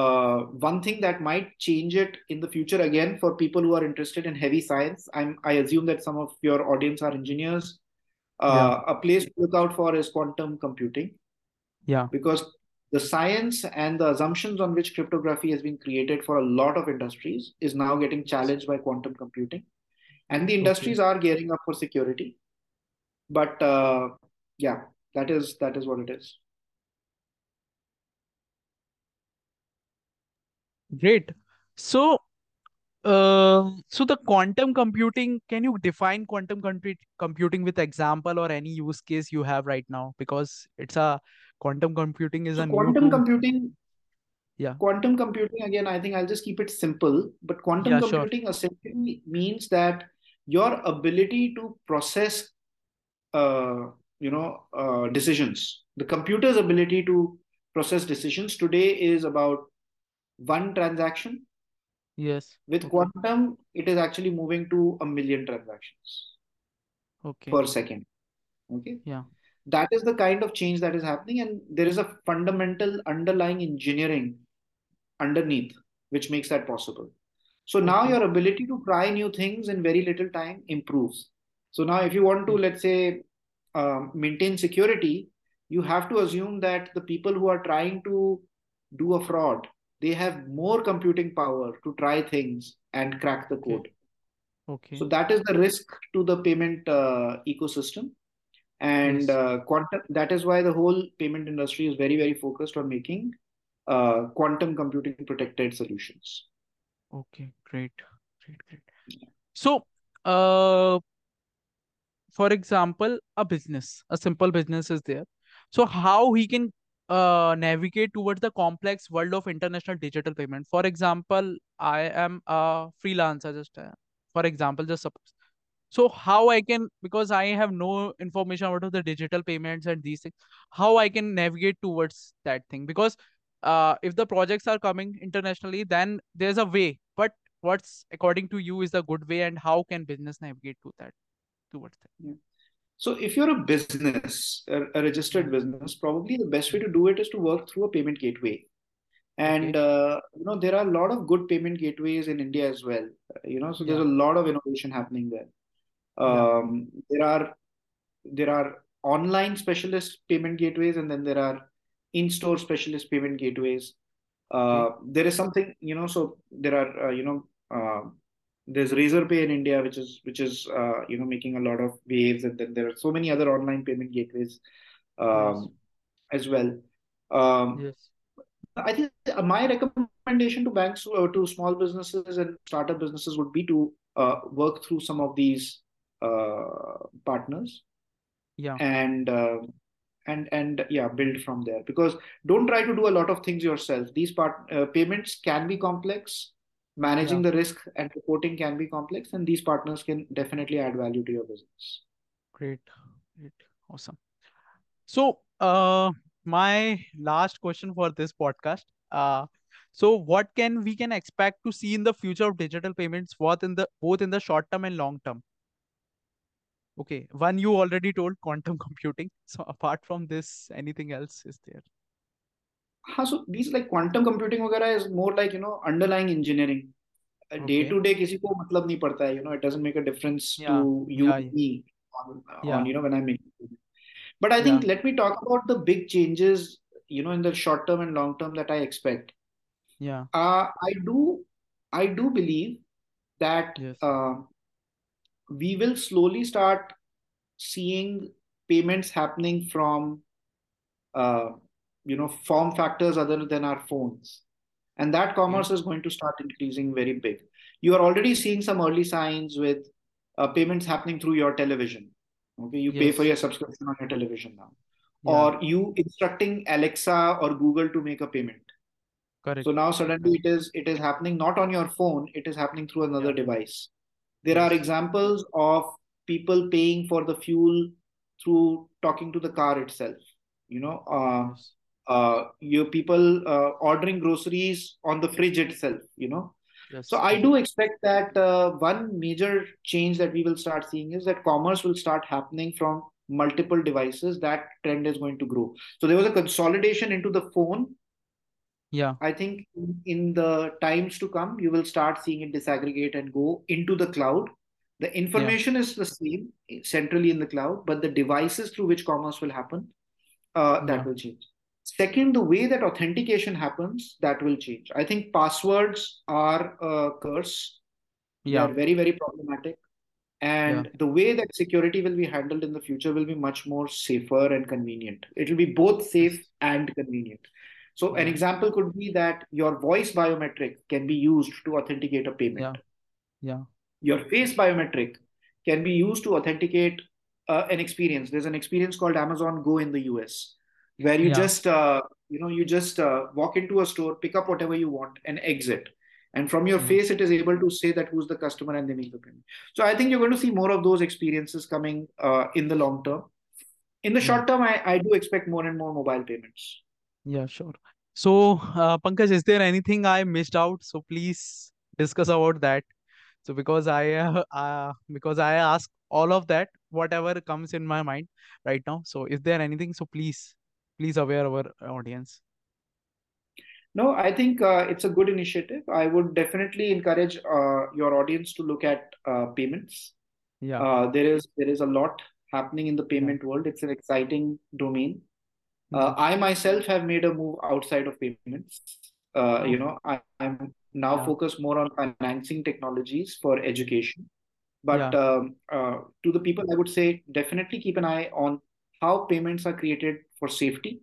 Uh, 0.00 0.40
one 0.66 0.82
thing 0.82 1.00
that 1.00 1.22
might 1.22 1.48
change 1.58 1.96
it 1.96 2.18
in 2.28 2.40
the 2.40 2.48
future, 2.56 2.82
again, 2.82 3.18
for 3.18 3.34
people 3.36 3.62
who 3.62 3.74
are 3.74 3.84
interested 3.84 4.26
in 4.26 4.34
heavy 4.34 4.60
science, 4.60 5.08
I'm 5.14 5.38
I 5.52 5.52
assume 5.64 5.86
that 5.86 6.04
some 6.04 6.18
of 6.18 6.36
your 6.42 6.60
audience 6.74 7.00
are 7.00 7.12
engineers. 7.12 7.78
Yeah. 8.42 8.80
A 8.86 8.94
place 8.96 9.24
to 9.24 9.32
look 9.38 9.54
out 9.54 9.74
for 9.74 9.96
is 9.96 10.10
quantum 10.10 10.58
computing 10.58 11.10
Yeah. 11.86 12.08
because 12.12 12.44
the 12.92 13.00
science 13.00 13.64
and 13.64 14.00
the 14.00 14.10
assumptions 14.10 14.60
on 14.60 14.74
which 14.74 14.94
cryptography 14.94 15.50
has 15.50 15.62
been 15.62 15.78
created 15.78 16.24
for 16.24 16.38
a 16.38 16.44
lot 16.44 16.76
of 16.76 16.88
industries 16.88 17.54
is 17.60 17.74
now 17.74 17.96
getting 17.96 18.24
challenged 18.24 18.66
by 18.66 18.78
quantum 18.78 19.14
computing, 19.14 19.64
and 20.30 20.48
the 20.48 20.54
Okay. 20.54 20.58
industries 20.58 20.98
are 20.98 21.18
gearing 21.18 21.50
up 21.52 21.60
for 21.64 21.74
security. 21.74 22.36
But 23.30 23.60
uh, 23.62 24.10
yeah, 24.58 24.82
that 25.14 25.30
is 25.30 25.56
that 25.60 25.76
is 25.76 25.86
what 25.86 26.00
it 26.00 26.10
is. 26.10 26.38
Great. 30.98 31.30
So, 31.76 32.18
uh, 33.04 33.70
so 33.88 34.04
the 34.04 34.16
quantum 34.26 34.74
computing, 34.74 35.40
can 35.48 35.64
you 35.64 35.76
define 35.82 36.26
quantum 36.26 36.62
compute 36.62 36.98
computing 37.18 37.62
with 37.62 37.78
example 37.78 38.38
or 38.38 38.50
any 38.50 38.70
use 38.70 39.00
case 39.00 39.30
you 39.30 39.42
have 39.42 39.66
right 39.66 39.84
now? 39.88 40.14
Because 40.18 40.66
it's 40.78 40.96
a 40.96 41.20
quantum 41.58 41.94
computing 41.94 42.46
is 42.46 42.56
So 42.56 42.62
a 42.62 42.66
quantum 42.66 43.10
computing, 43.10 43.76
yeah. 44.58 44.74
quantum 44.74 45.16
computing 45.16 45.62
again, 45.62 45.86
I 45.86 46.00
think 46.00 46.14
I'll 46.14 46.26
just 46.26 46.44
keep 46.44 46.60
it 46.60 46.70
simple. 46.70 47.30
But 47.42 47.62
quantum 47.62 47.92
Yeah, 47.94 48.00
sure. 48.00 48.20
computing 48.20 48.48
essentially 48.48 49.22
means 49.26 49.68
that 49.68 50.04
your 50.46 50.80
ability 50.84 51.54
to 51.54 51.78
process, 51.86 52.50
uh, 53.34 53.90
you 54.20 54.30
know, 54.30 54.64
uh, 54.72 55.08
decisions. 55.08 55.84
The 55.96 56.04
computer's 56.04 56.56
ability 56.56 57.04
to 57.04 57.38
process 57.74 58.04
decisions 58.04 58.56
today 58.56 58.88
is 58.90 59.24
about 59.24 59.64
one 60.38 60.74
transaction. 60.74 61.46
Yes. 62.16 62.58
With 62.66 62.84
Okay. 62.84 62.90
quantum, 62.90 63.58
it 63.74 63.88
is 63.88 63.96
actually 63.96 64.30
moving 64.30 64.68
to 64.70 64.98
a 65.00 65.06
million 65.06 65.46
transactions 65.46 66.36
Okay. 67.24 67.50
per 67.50 67.64
second. 67.66 68.06
Okay. 68.72 68.98
Yeah. 69.04 69.22
That 69.70 69.88
is 69.92 70.02
the 70.02 70.14
kind 70.14 70.42
of 70.42 70.54
change 70.54 70.80
that 70.80 70.94
is 70.94 71.02
happening, 71.02 71.40
and 71.40 71.60
there 71.70 71.86
is 71.86 71.98
a 71.98 72.16
fundamental 72.26 73.00
underlying 73.06 73.62
engineering 73.62 74.38
underneath 75.20 75.72
which 76.10 76.30
makes 76.30 76.48
that 76.48 76.66
possible. 76.66 77.10
So 77.64 77.80
now 77.80 78.08
your 78.08 78.22
ability 78.22 78.66
to 78.66 78.82
try 78.86 79.10
new 79.10 79.30
things 79.30 79.68
in 79.68 79.82
very 79.82 80.02
little 80.02 80.30
time 80.30 80.62
improves. 80.68 81.28
So 81.70 81.84
now, 81.84 82.00
if 82.00 82.14
you 82.14 82.22
want 82.22 82.46
to, 82.46 82.54
let's 82.54 82.80
say, 82.80 83.24
um, 83.74 84.10
maintain 84.14 84.56
security, 84.56 85.28
you 85.68 85.82
have 85.82 86.08
to 86.08 86.20
assume 86.20 86.60
that 86.60 86.88
the 86.94 87.02
people 87.02 87.34
who 87.34 87.48
are 87.48 87.62
trying 87.62 88.02
to 88.04 88.40
do 88.96 89.14
a 89.14 89.24
fraud, 89.24 89.66
they 90.00 90.14
have 90.14 90.48
more 90.48 90.80
computing 90.80 91.34
power 91.34 91.72
to 91.84 91.94
try 91.98 92.22
things 92.22 92.76
and 92.94 93.20
crack 93.20 93.50
the 93.50 93.56
Okay. 93.56 93.70
code. 93.70 93.88
Okay. 94.70 94.96
So 94.96 95.04
that 95.08 95.30
is 95.30 95.42
the 95.42 95.58
risk 95.58 95.84
to 96.14 96.24
the 96.24 96.38
payment 96.38 96.88
uh, 96.88 97.38
ecosystem. 97.46 98.12
And 98.80 99.28
uh, 99.28 99.58
quantum, 99.66 100.02
that 100.10 100.30
is 100.30 100.44
why 100.44 100.62
the 100.62 100.72
whole 100.72 101.04
payment 101.18 101.48
industry 101.48 101.88
is 101.88 101.96
very, 101.96 102.16
very 102.16 102.34
focused 102.34 102.76
on 102.76 102.88
making 102.88 103.32
uh, 103.88 104.26
quantum 104.34 104.76
computing 104.76 105.16
protected 105.26 105.74
solutions. 105.74 106.46
Okay. 107.12 107.52
Great. 107.64 107.92
Great. 108.44 108.58
Great. 108.68 108.82
So, 109.54 109.84
uh, 110.24 111.00
for 112.30 112.52
example, 112.52 113.18
a 113.36 113.44
business, 113.44 114.04
a 114.10 114.16
simple 114.16 114.52
business 114.52 114.90
is 114.90 115.02
there. 115.02 115.24
So 115.72 115.84
how 115.84 116.32
he 116.34 116.46
can 116.46 116.72
uh, 117.08 117.56
navigate 117.58 118.12
towards 118.14 118.40
the 118.40 118.52
complex 118.52 119.10
world 119.10 119.34
of 119.34 119.48
international 119.48 119.96
digital 119.96 120.34
payment? 120.34 120.66
For 120.68 120.86
example, 120.86 121.56
I 121.78 122.02
am 122.02 122.40
a 122.46 122.88
freelancer, 123.04 123.52
just 123.52 123.76
uh, 123.76 123.90
for 124.32 124.46
example, 124.46 124.84
just 124.84 125.02
suppose. 125.02 125.34
So 125.90 126.08
how 126.08 126.48
i 126.50 126.60
can 126.60 126.88
because 127.02 127.30
i 127.30 127.46
have 127.46 127.72
no 127.72 128.12
information 128.20 128.66
about 128.66 128.92
the 128.92 129.02
digital 129.02 129.42
payments 129.42 129.86
and 129.86 130.02
these 130.02 130.20
things 130.20 130.34
how 130.70 130.96
i 130.96 131.08
can 131.08 131.34
navigate 131.34 131.76
towards 131.82 132.34
that 132.44 132.62
thing? 132.70 132.86
Because 132.86 133.16
uh, 133.62 133.96
if 134.02 134.14
the 134.14 134.24
projects 134.24 134.66
are 134.68 134.78
coming 134.78 135.18
internationally 135.20 135.84
then 135.84 136.20
there's 136.34 136.58
a 136.58 136.64
way 136.64 136.98
but 137.16 137.32
what's 137.60 138.04
according 138.12 138.48
to 138.48 138.58
you 138.58 138.82
is 138.82 138.92
the 138.92 139.02
good 139.02 139.28
way 139.28 139.42
and 139.42 139.58
how 139.58 139.82
can 139.88 140.04
business 140.04 140.40
navigate 140.40 140.76
to 140.84 140.92
that 140.98 141.12
towards 141.72 141.96
that? 141.98 142.10
Yeah. 142.20 142.34
so 142.96 143.12
if 143.12 143.36
you're 143.36 143.50
a 143.50 143.64
business 143.64 144.62
a, 144.68 144.82
a 144.94 145.02
registered 145.02 145.50
business 145.50 145.96
probably 145.96 146.36
the 146.36 146.46
best 146.46 146.72
way 146.72 146.78
to 146.78 146.88
do 146.88 147.08
it 147.08 147.18
is 147.18 147.28
to 147.30 147.38
work 147.38 147.68
through 147.68 147.84
a 147.84 147.90
payment 147.90 148.18
gateway. 148.18 148.64
And 149.38 149.76
uh, 149.76 150.20
you 150.36 150.44
know 150.44 150.58
there 150.58 150.74
are 150.74 150.86
a 150.86 150.90
lot 150.90 151.12
of 151.12 151.26
good 151.26 151.46
payment 151.48 151.78
gateways 151.78 152.26
in 152.26 152.40
india 152.40 152.68
as 152.68 152.84
well 152.84 153.06
you 153.44 153.60
know 153.60 153.72
so 153.72 153.84
there's 153.84 154.00
a 154.00 154.14
lot 154.22 154.36
of 154.36 154.48
innovation 154.48 154.90
happening 154.90 155.30
there 155.30 155.46
um, 156.18 156.88
yeah. 156.92 157.00
There 157.10 157.26
are 157.26 157.56
there 158.24 158.50
are 158.50 158.84
online 159.02 159.56
specialist 159.56 160.18
payment 160.28 160.58
gateways, 160.58 160.96
and 160.96 161.10
then 161.10 161.24
there 161.24 161.38
are 161.38 161.70
in-store 162.12 162.58
specialist 162.58 163.10
payment 163.10 163.38
gateways. 163.38 163.94
Uh, 164.50 164.90
There 165.06 165.26
is 165.26 165.34
something 165.34 165.74
you 165.80 165.94
know. 165.94 166.06
So 166.06 166.38
there 166.50 166.74
are 166.74 167.08
uh, 167.08 167.10
you 167.10 167.22
know 167.22 167.46
uh, 167.70 168.10
there's 168.66 168.92
Razorpay 168.92 169.44
in 169.44 169.50
India, 169.50 169.82
which 169.82 169.98
is 169.98 170.20
which 170.24 170.40
is 170.40 170.66
uh, 170.74 171.06
you 171.08 171.18
know 171.18 171.24
making 171.24 171.56
a 171.56 171.60
lot 171.60 171.80
of 171.80 171.98
waves, 172.08 172.44
and 172.44 172.58
then 172.58 172.74
there 172.74 172.88
are 172.88 172.96
so 172.96 173.12
many 173.12 173.30
other 173.30 173.52
online 173.54 173.84
payment 173.84 174.12
gateways 174.12 174.60
um, 175.18 175.72
yes. 176.32 176.40
as 176.40 176.48
well. 176.48 176.78
Um, 177.30 177.80
yes. 177.80 178.08
I 178.76 178.92
think 178.92 179.10
my 179.44 179.66
recommendation 179.66 180.64
to 180.64 180.70
banks 180.70 181.06
uh, 181.06 181.26
to 181.26 181.46
small 181.46 181.74
businesses 181.74 182.38
and 182.38 182.56
startup 182.66 183.00
businesses 183.00 183.36
would 183.36 183.52
be 183.52 183.66
to 183.66 183.92
uh, 184.16 184.36
work 184.52 184.84
through 184.84 185.00
some 185.00 185.20
of 185.20 185.34
these 185.34 185.80
uh, 185.80 185.87
partners. 187.24 187.82
Yeah. 188.56 188.76
And 188.80 189.28
uh, 189.28 189.58
and 190.26 190.48
and 190.52 190.84
yeah 190.90 191.08
build 191.08 191.42
from 191.42 191.62
there. 191.62 191.82
Because 191.86 192.16
don't 192.46 192.66
try 192.66 192.84
to 192.84 192.94
do 192.94 193.08
a 193.08 193.14
lot 193.18 193.30
of 193.30 193.44
things 193.44 193.64
yourself. 193.64 194.08
These 194.14 194.32
part 194.32 194.70
uh, 194.72 194.86
payments 194.86 195.40
can 195.44 195.68
be 195.68 195.76
complex. 195.76 196.52
Managing 196.96 197.44
yeah. 197.44 197.50
the 197.50 197.56
risk 197.56 197.76
and 197.94 198.10
reporting 198.16 198.56
can 198.56 198.76
be 198.76 198.88
complex. 198.88 199.32
And 199.32 199.46
these 199.46 199.60
partners 199.60 200.02
can 200.02 200.26
definitely 200.32 200.80
add 200.80 200.96
value 200.96 201.24
to 201.24 201.32
your 201.32 201.44
business. 201.44 202.02
Great. 202.52 202.80
Great. 203.40 203.52
Awesome. 203.88 204.18
So 205.06 205.38
uh 205.60 206.10
my 206.44 206.98
last 207.18 207.60
question 207.60 207.92
for 207.92 208.10
this 208.10 208.32
podcast 208.32 208.84
uh 209.12 209.44
so 209.92 210.16
what 210.16 210.48
can 210.54 210.82
we 210.82 210.94
can 210.94 211.12
expect 211.12 211.58
to 211.64 211.72
see 211.72 211.94
in 211.94 212.04
the 212.04 212.14
future 212.14 212.44
of 212.44 212.56
digital 212.56 212.94
payments 212.94 213.34
both 213.34 213.62
in 213.62 213.74
the 213.74 213.88
both 214.00 214.22
in 214.22 214.30
the 214.30 214.40
short 214.40 214.70
term 214.70 214.84
and 214.84 214.96
long 214.96 215.20
term 215.24 215.42
Okay, 216.99 217.27
one 217.31 217.57
you 217.57 217.75
already 217.75 218.13
told 218.13 218.39
quantum 218.41 218.77
computing. 218.77 219.29
So 219.45 219.63
apart 219.67 220.05
from 220.05 220.27
this, 220.27 220.69
anything 220.75 221.11
else 221.11 221.43
is 221.45 221.59
there? 221.65 221.81
Huh, 223.05 223.25
so 223.25 223.45
these 223.47 223.71
like 223.73 223.89
quantum 223.89 224.23
computing 224.23 224.61
वगैरह 224.61 224.95
is 224.97 225.09
more 225.09 225.33
like 225.35 225.53
you 225.53 225.59
know 225.59 225.81
underlying 225.85 226.29
engineering. 226.29 226.93
Okay. 227.51 227.65
Day 227.65 227.89
to 227.89 228.01
day 228.01 228.13
किसी 228.15 228.37
को 228.43 228.53
मतलब 228.63 228.87
नहीं 228.87 228.99
पड़ता 228.99 229.25
है 229.25 229.35
you 229.35 229.43
know 229.43 229.51
it 229.57 229.61
doesn't 229.61 229.83
make 229.87 229.95
a 229.95 230.03
difference 230.03 230.57
yeah. 230.59 230.69
to 230.69 231.05
you 231.09 231.27
yeah, 231.27 231.39
me 231.39 231.83
on, 232.21 232.41
yeah. 232.63 232.77
on 232.77 232.85
you 232.85 232.93
know 232.93 233.01
when 233.01 233.13
I 233.13 233.19
make 233.19 233.41
it. 233.59 233.69
But 234.39 234.53
I 234.53 234.61
think 234.63 234.83
yeah. 234.83 234.93
let 234.93 235.03
me 235.03 235.15
talk 235.15 235.41
about 235.45 235.67
the 235.67 235.79
big 235.79 236.07
changes 236.07 236.79
you 237.07 237.23
know 237.23 237.31
in 237.31 237.41
the 237.41 237.53
short 237.53 237.85
term 237.87 238.01
and 238.01 238.13
long 238.13 238.37
term 238.37 238.55
that 238.55 238.71
I 238.71 238.77
expect. 238.77 239.33
Yeah. 239.99 240.25
Uh, 240.33 240.67
I 240.89 240.93
do 241.05 241.45
I 241.91 242.07
do 242.07 242.29
believe 242.29 242.77
that 243.39 243.77
yes. 243.79 243.95
uh, 244.01 244.35
we 245.50 245.76
will 245.76 245.96
slowly 245.96 246.44
start 246.44 246.92
seeing 247.56 248.30
payments 248.68 249.10
happening 249.10 249.64
from 249.64 250.22
uh, 251.14 251.50
you 252.04 252.16
know 252.16 252.28
form 252.44 252.74
factors 252.74 253.16
other 253.16 253.44
than 253.44 253.64
our 253.64 253.80
phones 253.88 254.42
and 254.96 255.12
that 255.14 255.34
commerce 255.34 255.70
is 255.70 255.82
going 255.82 256.02
to 256.02 256.10
start 256.10 256.34
increasing 256.40 256.94
very 256.94 257.14
big 257.14 257.40
you 257.80 257.94
are 257.94 258.00
already 258.00 258.34
seeing 258.34 258.62
some 258.62 258.80
early 258.80 259.04
signs 259.04 259.58
with 259.58 259.88
uh, 260.38 260.46
payments 260.48 260.86
happening 260.86 261.18
through 261.20 261.34
your 261.34 261.54
television 261.54 262.10
okay 262.62 262.78
you 262.78 262.92
yes. 262.92 263.02
pay 263.02 263.12
for 263.12 263.24
your 263.24 263.36
subscription 263.36 263.88
on 263.88 263.96
your 264.00 264.08
television 264.08 264.54
now 264.56 264.70
yeah. 265.24 265.32
or 265.32 265.58
you 265.62 265.92
instructing 265.96 266.64
alexa 266.68 267.38
or 267.40 267.54
google 267.54 267.88
to 267.88 268.02
make 268.02 268.20
a 268.20 268.26
payment 268.26 268.74
Correct. 269.44 269.64
so 269.64 269.72
now 269.72 269.90
suddenly 269.90 270.40
it 270.42 270.48
is 270.48 270.70
it 270.74 270.88
is 270.88 270.98
happening 270.98 271.36
not 271.36 271.58
on 271.58 271.70
your 271.70 271.88
phone 271.88 272.26
it 272.34 272.46
is 272.46 272.56
happening 272.56 272.88
through 272.88 273.04
another 273.04 273.30
yeah. 273.30 273.42
device 273.42 273.88
there 274.48 274.58
are 274.58 274.72
examples 274.72 275.44
of 275.52 275.84
people 276.26 276.68
paying 276.70 277.06
for 277.06 277.24
the 277.24 277.36
fuel 277.36 277.88
through 278.42 278.88
talking 279.02 279.32
to 279.32 279.40
the 279.40 279.50
car 279.50 279.78
itself. 279.80 280.16
You 280.68 280.80
know, 280.80 280.96
uh, 281.18 282.12
uh, 282.12 282.44
your 282.60 282.86
people 282.86 283.42
uh, 283.46 283.70
ordering 283.90 284.20
groceries 284.20 284.96
on 285.04 285.20
the 285.20 285.28
fridge 285.28 285.58
itself. 285.58 286.00
You 286.16 286.28
know, 286.28 286.54
yes. 286.92 287.10
so 287.10 287.18
I 287.18 287.40
do 287.40 287.56
expect 287.56 288.00
that 288.02 288.36
uh, 288.36 288.70
one 288.72 289.18
major 289.18 289.66
change 289.84 290.16
that 290.18 290.32
we 290.32 290.42
will 290.42 290.56
start 290.56 290.88
seeing 290.90 291.12
is 291.12 291.24
that 291.26 291.44
commerce 291.44 291.84
will 291.84 291.94
start 291.94 292.24
happening 292.24 292.72
from 292.78 293.02
multiple 293.28 293.82
devices. 293.82 294.40
That 294.40 294.64
trend 294.82 295.06
is 295.06 295.18
going 295.18 295.38
to 295.40 295.46
grow. 295.46 295.74
So 296.00 296.06
there 296.06 296.16
was 296.16 296.26
a 296.26 296.32
consolidation 296.32 297.12
into 297.12 297.30
the 297.30 297.50
phone 297.54 297.88
yeah 298.90 299.14
i 299.20 299.32
think 299.32 299.66
in 300.06 300.32
the 300.32 300.72
times 300.80 301.18
to 301.18 301.28
come 301.28 301.58
you 301.60 301.70
will 301.70 301.84
start 301.84 302.22
seeing 302.22 302.40
it 302.40 302.52
disaggregate 302.52 303.18
and 303.18 303.32
go 303.32 303.62
into 303.68 303.94
the 303.94 304.06
cloud 304.06 304.48
the 305.00 305.14
information 305.16 305.74
yeah. 305.74 305.80
is 305.80 305.94
the 305.94 306.04
same 306.06 306.48
centrally 306.82 307.30
in 307.30 307.38
the 307.38 307.46
cloud 307.46 307.84
but 307.86 308.00
the 308.02 308.08
devices 308.08 308.70
through 308.70 308.86
which 308.86 309.04
commerce 309.04 309.40
will 309.40 309.50
happen 309.50 309.86
uh, 310.54 310.84
that 310.86 310.98
yeah. 310.98 311.04
will 311.04 311.14
change 311.14 311.46
second 311.84 312.34
the 312.34 312.40
way 312.40 312.66
that 312.66 312.82
authentication 312.82 313.54
happens 313.54 314.16
that 314.20 314.42
will 314.42 314.56
change 314.56 314.90
i 314.94 315.04
think 315.04 315.32
passwords 315.32 316.22
are 316.28 316.76
a 316.80 317.10
curse 317.22 317.80
yeah. 318.44 318.66
they 318.66 318.72
are 318.72 318.74
very 318.74 318.94
very 318.94 319.12
problematic 319.12 319.76
and 320.40 320.86
yeah. 320.86 320.92
the 320.98 321.06
way 321.06 321.32
that 321.32 321.54
security 321.54 322.00
will 322.00 322.16
be 322.16 322.26
handled 322.26 322.62
in 322.62 322.72
the 322.72 322.80
future 322.80 323.12
will 323.12 323.24
be 323.24 323.34
much 323.34 323.66
more 323.66 323.88
safer 323.88 324.52
and 324.54 324.68
convenient 324.68 325.26
it 325.36 325.48
will 325.48 325.56
be 325.56 325.72
both 325.72 326.06
safe 326.08 326.46
and 326.60 326.94
convenient 326.94 327.40
so 327.98 328.14
an 328.14 328.28
example 328.28 328.70
could 328.70 328.94
be 328.96 329.10
that 329.10 329.44
your 329.50 329.76
voice 329.80 330.12
biometric 330.12 330.76
can 330.88 331.08
be 331.08 331.14
used 331.14 331.52
to 331.64 331.78
authenticate 331.78 332.28
a 332.28 332.30
payment. 332.30 332.78
Yeah. 333.42 333.50
yeah. 333.50 333.62
Your 334.00 334.20
face 334.26 334.54
biometric 334.54 335.16
can 335.64 335.82
be 335.82 335.90
used 335.90 336.22
to 336.22 336.36
authenticate 336.36 337.02
uh, 337.48 337.66
an 337.72 337.80
experience. 337.80 338.30
There's 338.30 338.46
an 338.46 338.54
experience 338.54 338.96
called 338.96 339.16
Amazon 339.16 339.64
Go 339.64 339.78
in 339.78 339.90
the 339.90 340.02
US, 340.12 340.54
where 340.98 341.18
you 341.18 341.30
yeah. 341.30 341.34
just 341.34 341.66
uh, 341.66 342.00
you 342.28 342.38
know 342.38 342.46
you 342.46 342.64
just 342.64 343.00
uh, 343.00 343.24
walk 343.34 343.56
into 343.56 343.80
a 343.80 343.86
store, 343.86 344.14
pick 344.14 344.36
up 344.36 344.48
whatever 344.48 344.76
you 344.76 344.88
want, 344.88 345.18
and 345.24 345.40
exit. 345.42 345.88
And 346.34 346.48
from 346.48 346.68
your 346.68 346.78
mm. 346.78 346.86
face, 346.86 347.10
it 347.10 347.20
is 347.20 347.32
able 347.32 347.58
to 347.58 347.68
say 347.68 347.90
that 347.90 348.10
who's 348.10 348.28
the 348.28 348.36
customer 348.36 348.76
and 348.76 348.88
they 348.88 348.94
make 348.94 349.10
the 349.10 349.18
payment. 349.18 349.42
So 349.74 349.84
I 349.84 349.96
think 349.96 350.10
you're 350.10 350.20
going 350.20 350.38
to 350.38 350.38
see 350.38 350.52
more 350.52 350.70
of 350.70 350.84
those 350.84 351.00
experiences 351.00 351.66
coming 351.66 352.06
uh, 352.22 352.44
in 352.54 352.68
the 352.68 352.76
long 352.76 353.02
term. 353.02 353.24
In 354.04 354.12
the 354.12 354.20
short 354.20 354.46
term, 354.46 354.62
I, 354.62 354.80
I 354.86 354.98
do 354.98 355.14
expect 355.14 355.48
more 355.48 355.66
and 355.66 355.76
more 355.76 355.92
mobile 355.92 356.22
payments. 356.22 356.82
Yeah, 357.28 357.44
sure. 357.44 357.74
So, 358.14 358.52
uh, 358.74 358.96
Pankaj, 358.96 359.30
is 359.30 359.42
there 359.42 359.60
anything 359.60 360.06
I 360.06 360.24
missed 360.24 360.56
out? 360.56 360.82
So 360.82 361.04
please 361.10 361.72
discuss 361.98 362.28
about 362.28 362.62
that. 362.62 362.84
So 363.42 363.52
because 363.52 363.86
I 363.86 364.12
uh, 364.12 364.42
uh, 364.52 364.92
because 365.12 365.38
I 365.38 365.54
ask 365.54 365.90
all 366.08 366.32
of 366.32 366.46
that, 366.46 366.70
whatever 366.90 367.38
comes 367.42 367.74
in 367.74 367.86
my 367.86 368.02
mind 368.02 368.28
right 368.64 368.82
now. 368.86 369.02
So 369.04 369.26
is 369.26 369.42
there 369.42 369.60
anything? 369.60 369.92
So 369.92 370.06
please, 370.06 370.54
please 370.98 371.18
aware 371.18 371.46
our 371.46 371.66
audience. 371.82 372.40
No, 373.94 374.14
I 374.14 374.34
think 374.34 374.62
uh, 374.62 374.86
it's 374.88 375.04
a 375.04 375.10
good 375.10 375.28
initiative. 375.28 375.82
I 375.92 376.06
would 376.06 376.34
definitely 376.34 376.90
encourage 376.92 377.36
uh, 377.36 377.92
your 377.94 378.14
audience 378.14 378.54
to 378.54 378.62
look 378.62 378.84
at 378.84 379.12
uh, 379.26 379.46
payments. 379.54 380.14
Yeah, 380.62 380.82
uh, 380.82 381.10
there 381.10 381.34
is 381.34 381.46
there 381.58 381.68
is 381.68 381.82
a 381.82 381.92
lot 382.00 382.22
happening 382.54 382.86
in 382.86 382.96
the 382.96 383.04
payment 383.04 383.42
yeah. 383.42 383.48
world. 383.48 383.66
It's 383.66 383.82
an 383.82 383.90
exciting 383.90 384.58
domain. 384.76 385.20
Uh, 385.92 386.14
I 386.16 386.36
myself 386.36 386.84
have 386.86 387.04
made 387.04 387.24
a 387.24 387.32
move 387.32 387.56
outside 387.64 388.06
of 388.06 388.20
payments. 388.20 388.82
Uh, 389.34 389.64
you 389.64 389.78
know, 389.78 389.98
I, 390.04 390.20
am 390.40 390.74
now 390.94 391.16
yeah. 391.16 391.26
focused 391.26 391.60
more 391.60 391.78
on 391.78 391.90
financing 391.96 392.64
technologies 392.64 393.38
for 393.40 393.58
education. 393.58 394.28
But 394.84 395.12
yeah. 395.12 395.20
um, 395.20 395.56
uh, 395.72 395.98
to 396.24 396.32
the 396.32 396.40
people, 396.40 396.64
I 396.70 396.76
would 396.76 396.88
say 396.88 397.22
definitely 397.32 397.80
keep 397.80 397.96
an 397.96 398.04
eye 398.04 398.30
on 398.32 398.60
how 399.00 399.26
payments 399.26 399.66
are 399.66 399.72
created 399.72 400.18
for 400.38 400.48
safety, 400.48 401.00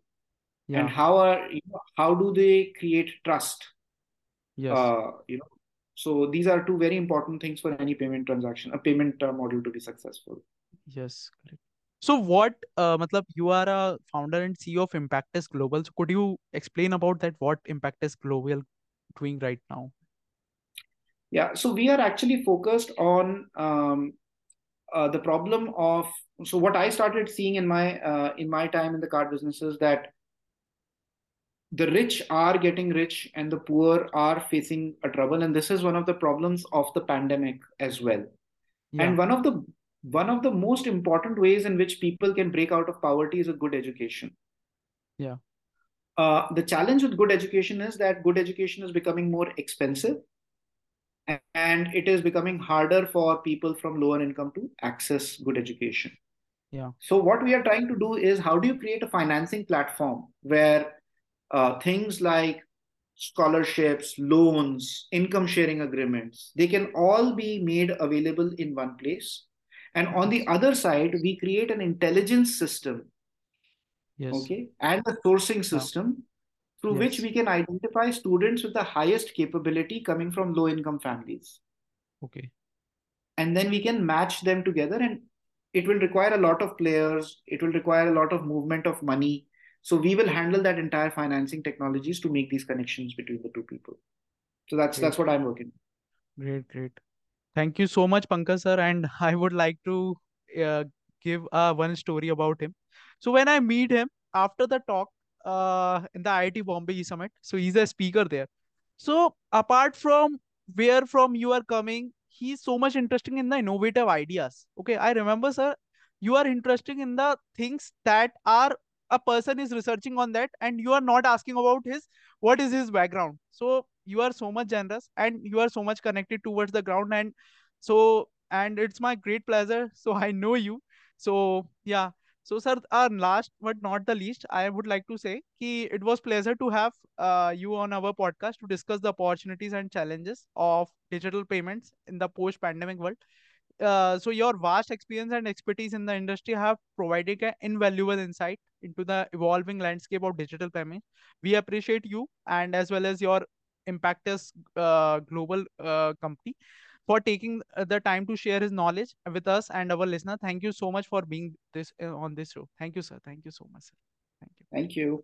yeah. 0.67 0.79
and 0.79 0.89
how 0.89 1.17
are 1.17 1.49
you 1.49 1.61
know, 1.69 1.79
how 1.97 2.13
do 2.13 2.33
they 2.33 2.73
create 2.79 3.11
trust? 3.23 3.65
Yes. 4.55 4.77
Uh, 4.77 5.11
you 5.27 5.37
know, 5.37 5.47
so 5.95 6.27
these 6.27 6.47
are 6.47 6.63
two 6.63 6.77
very 6.77 6.97
important 6.97 7.41
things 7.41 7.59
for 7.59 7.73
any 7.81 7.95
payment 7.95 8.27
transaction, 8.27 8.73
a 8.73 8.77
payment 8.77 9.21
uh, 9.21 9.31
model 9.31 9.61
to 9.63 9.69
be 9.69 9.79
successful. 9.79 10.41
Yes, 10.87 11.29
correct. 11.43 11.61
So 12.01 12.15
what, 12.15 12.53
uh, 12.77 12.97
matlab, 12.97 13.23
you 13.35 13.49
are 13.49 13.67
a 13.67 13.97
founder 14.11 14.43
and 14.43 14.57
CEO 14.57 14.83
of 14.83 14.91
Impactus 14.91 15.49
Global. 15.49 15.83
So 15.83 15.91
could 15.97 16.11
you 16.11 16.37
explain 16.53 16.93
about 16.93 17.19
that? 17.21 17.35
What 17.39 17.59
Impactus 17.69 18.15
Global 18.21 18.61
doing 19.19 19.39
right 19.39 19.59
now? 19.69 19.91
Yeah, 21.31 21.53
so 21.53 21.73
we 21.73 21.89
are 21.89 21.99
actually 21.99 22.43
focused 22.43 22.91
on 22.97 23.47
um, 23.55 24.13
uh, 24.93 25.07
the 25.07 25.19
problem 25.19 25.73
of 25.77 26.07
so 26.43 26.57
what 26.57 26.75
I 26.75 26.89
started 26.89 27.29
seeing 27.29 27.55
in 27.55 27.67
my 27.67 27.99
uh, 27.99 28.33
in 28.37 28.49
my 28.49 28.67
time 28.67 28.93
in 28.95 29.01
the 29.01 29.07
card 29.07 29.31
business 29.31 29.61
is 29.61 29.77
that 29.79 30.11
the 31.71 31.91
rich 31.91 32.21
are 32.29 32.57
getting 32.57 32.89
rich 32.89 33.29
and 33.35 33.51
the 33.51 33.57
poor 33.57 34.09
are 34.13 34.39
facing 34.39 34.95
a 35.03 35.09
trouble 35.09 35.43
and 35.43 35.55
this 35.55 35.71
is 35.71 35.83
one 35.83 35.95
of 35.95 36.05
the 36.05 36.13
problems 36.13 36.63
of 36.71 36.85
the 36.93 37.01
pandemic 37.01 37.59
as 37.79 38.01
well 38.01 38.23
Yeah. 38.91 39.03
and 39.03 39.17
one 39.17 39.31
of 39.31 39.43
the 39.43 39.63
one 40.11 40.29
of 40.29 40.43
the 40.43 40.51
most 40.51 40.87
important 40.87 41.39
ways 41.39 41.65
in 41.65 41.77
which 41.77 41.99
people 41.99 42.33
can 42.33 42.51
break 42.51 42.71
out 42.71 42.89
of 42.89 43.01
poverty 43.01 43.39
is 43.39 43.47
a 43.47 43.53
good 43.53 43.75
education 43.75 44.35
Yeah. 45.17 45.37
uh, 46.17 46.53
the 46.53 46.63
challenge 46.63 47.03
with 47.03 47.17
good 47.17 47.31
education 47.31 47.81
is 47.81 47.97
that 47.97 48.23
good 48.23 48.37
education 48.37 48.83
is 48.83 48.91
becoming 48.91 49.31
more 49.31 49.51
expensive 49.57 50.17
and 51.55 51.87
it 51.93 52.07
is 52.07 52.21
becoming 52.21 52.59
harder 52.59 53.07
for 53.07 53.41
people 53.41 53.73
from 53.73 53.99
lower 53.99 54.21
income 54.21 54.51
to 54.55 54.69
access 54.81 55.37
good 55.37 55.57
education 55.57 56.11
Yeah. 56.71 56.91
so 56.99 57.17
what 57.17 57.43
we 57.43 57.55
are 57.55 57.63
trying 57.63 57.87
to 57.87 57.95
do 57.95 58.15
is 58.15 58.39
how 58.39 58.59
do 58.59 58.67
you 58.67 58.77
create 58.77 59.03
a 59.03 59.07
financing 59.07 59.65
platform 59.65 60.27
where 60.41 60.93
uh, 61.51 61.79
things 61.79 62.21
like 62.21 62.61
scholarships, 63.15 64.15
loans, 64.19 65.07
income 65.11 65.47
sharing 65.47 65.81
agreements, 65.81 66.51
they 66.55 66.67
can 66.67 66.91
all 66.95 67.33
be 67.33 67.63
made 67.63 67.91
available 67.99 68.51
in 68.57 68.75
one 68.75 68.97
place. 68.97 69.45
And 69.95 70.09
on 70.09 70.29
the 70.29 70.45
other 70.47 70.75
side, 70.75 71.15
we 71.23 71.37
create 71.37 71.71
an 71.71 71.81
intelligence 71.81 72.59
system, 72.59 73.05
Yes. 74.17 74.33
okay, 74.35 74.69
and 74.79 75.01
a 75.07 75.13
sourcing 75.25 75.63
system 75.63 76.23
through 76.81 76.95
which 76.95 77.19
we 77.19 77.31
can 77.31 77.47
identify 77.47 78.11
students 78.11 78.63
with 78.63 78.73
the 78.73 78.83
highest 78.83 79.33
capability 79.33 80.01
coming 80.01 80.31
from 80.31 80.53
low 80.53 80.67
income 80.67 80.99
families. 80.99 81.61
Okay. 82.23 82.51
And 83.37 83.55
then 83.55 83.69
we 83.69 83.81
can 83.81 84.05
match 84.05 84.41
them 84.41 84.63
together, 84.63 84.97
and 84.97 85.21
it 85.73 85.87
will 85.87 85.99
require 85.99 86.33
a 86.33 86.37
lot 86.37 86.61
of 86.61 86.77
players, 86.77 87.41
it 87.47 87.61
will 87.61 87.71
require 87.71 88.09
a 88.09 88.13
lot 88.13 88.33
of 88.33 88.45
movement 88.45 88.85
of 88.85 89.01
money. 89.01 89.47
So 89.81 89.97
we 89.97 90.15
will 90.15 90.27
handle 90.27 90.63
that 90.63 90.79
entire 90.79 91.11
financing 91.11 91.63
technologies 91.63 92.19
to 92.21 92.29
make 92.29 92.49
these 92.49 92.63
connections 92.65 93.13
between 93.13 93.41
the 93.43 93.49
two 93.49 93.63
people. 93.63 93.97
So 94.67 94.75
that's 94.75 94.97
Great. 94.97 95.07
that's 95.07 95.17
what 95.17 95.29
I'm 95.29 95.43
working. 95.43 95.71
Great, 96.39 96.67
great. 96.67 96.91
Thank 97.55 97.79
you 97.79 97.87
so 97.87 98.07
much, 98.07 98.27
Pankaj 98.27 98.61
sir. 98.61 98.79
And 98.79 99.07
I 99.19 99.35
would 99.35 99.53
like 99.53 99.77
to 99.85 100.15
uh, 100.63 100.83
give 101.21 101.47
uh, 101.51 101.73
one 101.73 101.95
story 101.95 102.29
about 102.29 102.61
him. 102.61 102.75
So 103.19 103.31
when 103.31 103.47
I 103.47 103.59
meet 103.59 103.91
him 103.91 104.09
after 104.33 104.67
the 104.67 104.79
talk 104.87 105.09
uh, 105.45 106.01
in 106.13 106.23
the 106.23 106.29
IIT 106.29 106.61
Bombay 106.61 106.93
E-Summit, 106.95 107.31
so 107.41 107.57
he's 107.57 107.75
a 107.75 107.87
speaker 107.87 108.25
there. 108.25 108.47
So 108.97 109.35
apart 109.51 109.95
from 109.95 110.39
where 110.73 111.05
from 111.05 111.35
you 111.35 111.53
are 111.53 111.63
coming, 111.63 112.11
he's 112.27 112.61
so 112.61 112.77
much 112.77 112.95
interesting 112.95 113.37
in 113.37 113.49
the 113.49 113.57
innovative 113.57 114.07
ideas. 114.07 114.65
Okay, 114.79 114.95
I 114.97 115.11
remember, 115.11 115.51
sir, 115.53 115.75
you 116.19 116.35
are 116.35 116.47
interested 116.47 116.97
in 116.99 117.15
the 117.15 117.37
things 117.55 117.91
that 118.03 118.31
are 118.45 118.75
a 119.11 119.19
person 119.19 119.59
is 119.59 119.71
researching 119.71 120.17
on 120.17 120.31
that, 120.33 120.49
and 120.61 120.79
you 120.79 120.91
are 120.93 121.01
not 121.01 121.25
asking 121.25 121.57
about 121.57 121.81
his 121.85 122.07
what 122.39 122.59
is 122.59 122.71
his 122.71 122.91
background. 122.91 123.37
So 123.51 123.85
you 124.05 124.21
are 124.21 124.31
so 124.33 124.51
much 124.51 124.67
generous 124.67 125.09
and 125.17 125.39
you 125.43 125.59
are 125.59 125.69
so 125.69 125.83
much 125.83 126.01
connected 126.01 126.43
towards 126.43 126.71
the 126.71 126.81
ground 126.81 127.13
and 127.13 127.33
so 127.79 128.29
and 128.51 128.79
it's 128.79 129.01
my 129.01 129.15
great 129.15 129.45
pleasure. 129.45 129.89
So 129.95 130.13
i 130.13 130.31
know 130.31 130.55
you. 130.55 130.81
So 131.17 131.67
yeah. 131.83 132.11
So 132.43 132.59
sir 132.59 132.75
our 132.91 133.09
last 133.09 133.49
but 133.59 133.77
not 133.81 134.05
the 134.05 134.13
least 134.15 134.45
i 134.51 134.69
would 134.69 134.85
like 134.85 135.07
to 135.07 135.17
say 135.17 135.41
ki 135.59 135.69
it 135.97 136.03
was 136.03 136.21
pleasure 136.21 136.53
to 136.55 136.69
have 136.69 136.93
uh, 137.17 137.53
you 137.57 137.75
on 137.75 137.91
our 137.93 138.13
podcast 138.13 138.59
to 138.59 138.67
discuss 138.67 138.99
the 139.01 139.09
opportunities 139.13 139.73
and 139.73 139.91
challenges 139.91 140.45
of 140.55 140.89
digital 141.09 141.43
payments 141.43 141.91
in 142.07 142.19
the 142.19 142.29
post 142.29 142.61
pandemic 142.61 142.99
world. 142.99 143.17
Uh, 143.81 144.17
so 144.19 144.29
your 144.29 144.57
vast 144.57 144.89
experience 144.91 145.33
and 145.33 145.47
expertise 145.47 145.93
in 145.93 146.05
the 146.05 146.15
industry 146.15 146.53
have 146.53 146.77
provided 146.95 147.41
an 147.43 147.53
invaluable 147.61 148.17
insight 148.17 148.59
into 148.83 149.03
the 149.03 149.27
evolving 149.33 149.79
landscape 149.79 150.23
of 150.23 150.37
digital 150.37 150.69
payments. 150.69 151.05
We 151.43 151.55
appreciate 151.55 152.05
you 152.05 152.27
and 152.47 152.73
as 152.75 152.89
well 152.91 153.05
as 153.05 153.21
your 153.21 153.41
Impactus 153.87 154.51
uh, 154.75 155.19
global 155.19 155.63
uh, 155.79 156.13
company 156.21 156.55
for 157.05 157.19
taking 157.19 157.61
the 157.87 157.99
time 157.99 158.25
to 158.25 158.35
share 158.35 158.59
his 158.59 158.71
knowledge 158.71 159.13
with 159.31 159.47
us 159.47 159.69
and 159.69 159.91
our 159.91 160.05
listener. 160.05 160.37
Thank 160.37 160.63
you 160.63 160.71
so 160.71 160.91
much 160.91 161.07
for 161.07 161.21
being 161.21 161.55
this 161.73 161.93
uh, 162.01 162.15
on 162.15 162.35
this 162.35 162.51
show. 162.51 162.67
Thank 162.79 162.95
you, 162.95 163.01
sir. 163.01 163.19
Thank 163.23 163.45
you 163.45 163.51
so 163.51 163.67
much, 163.71 163.83
sir. 163.83 163.97
Thank 164.39 164.51
you. 164.59 164.65
Thank 164.71 164.95
you. 164.95 165.23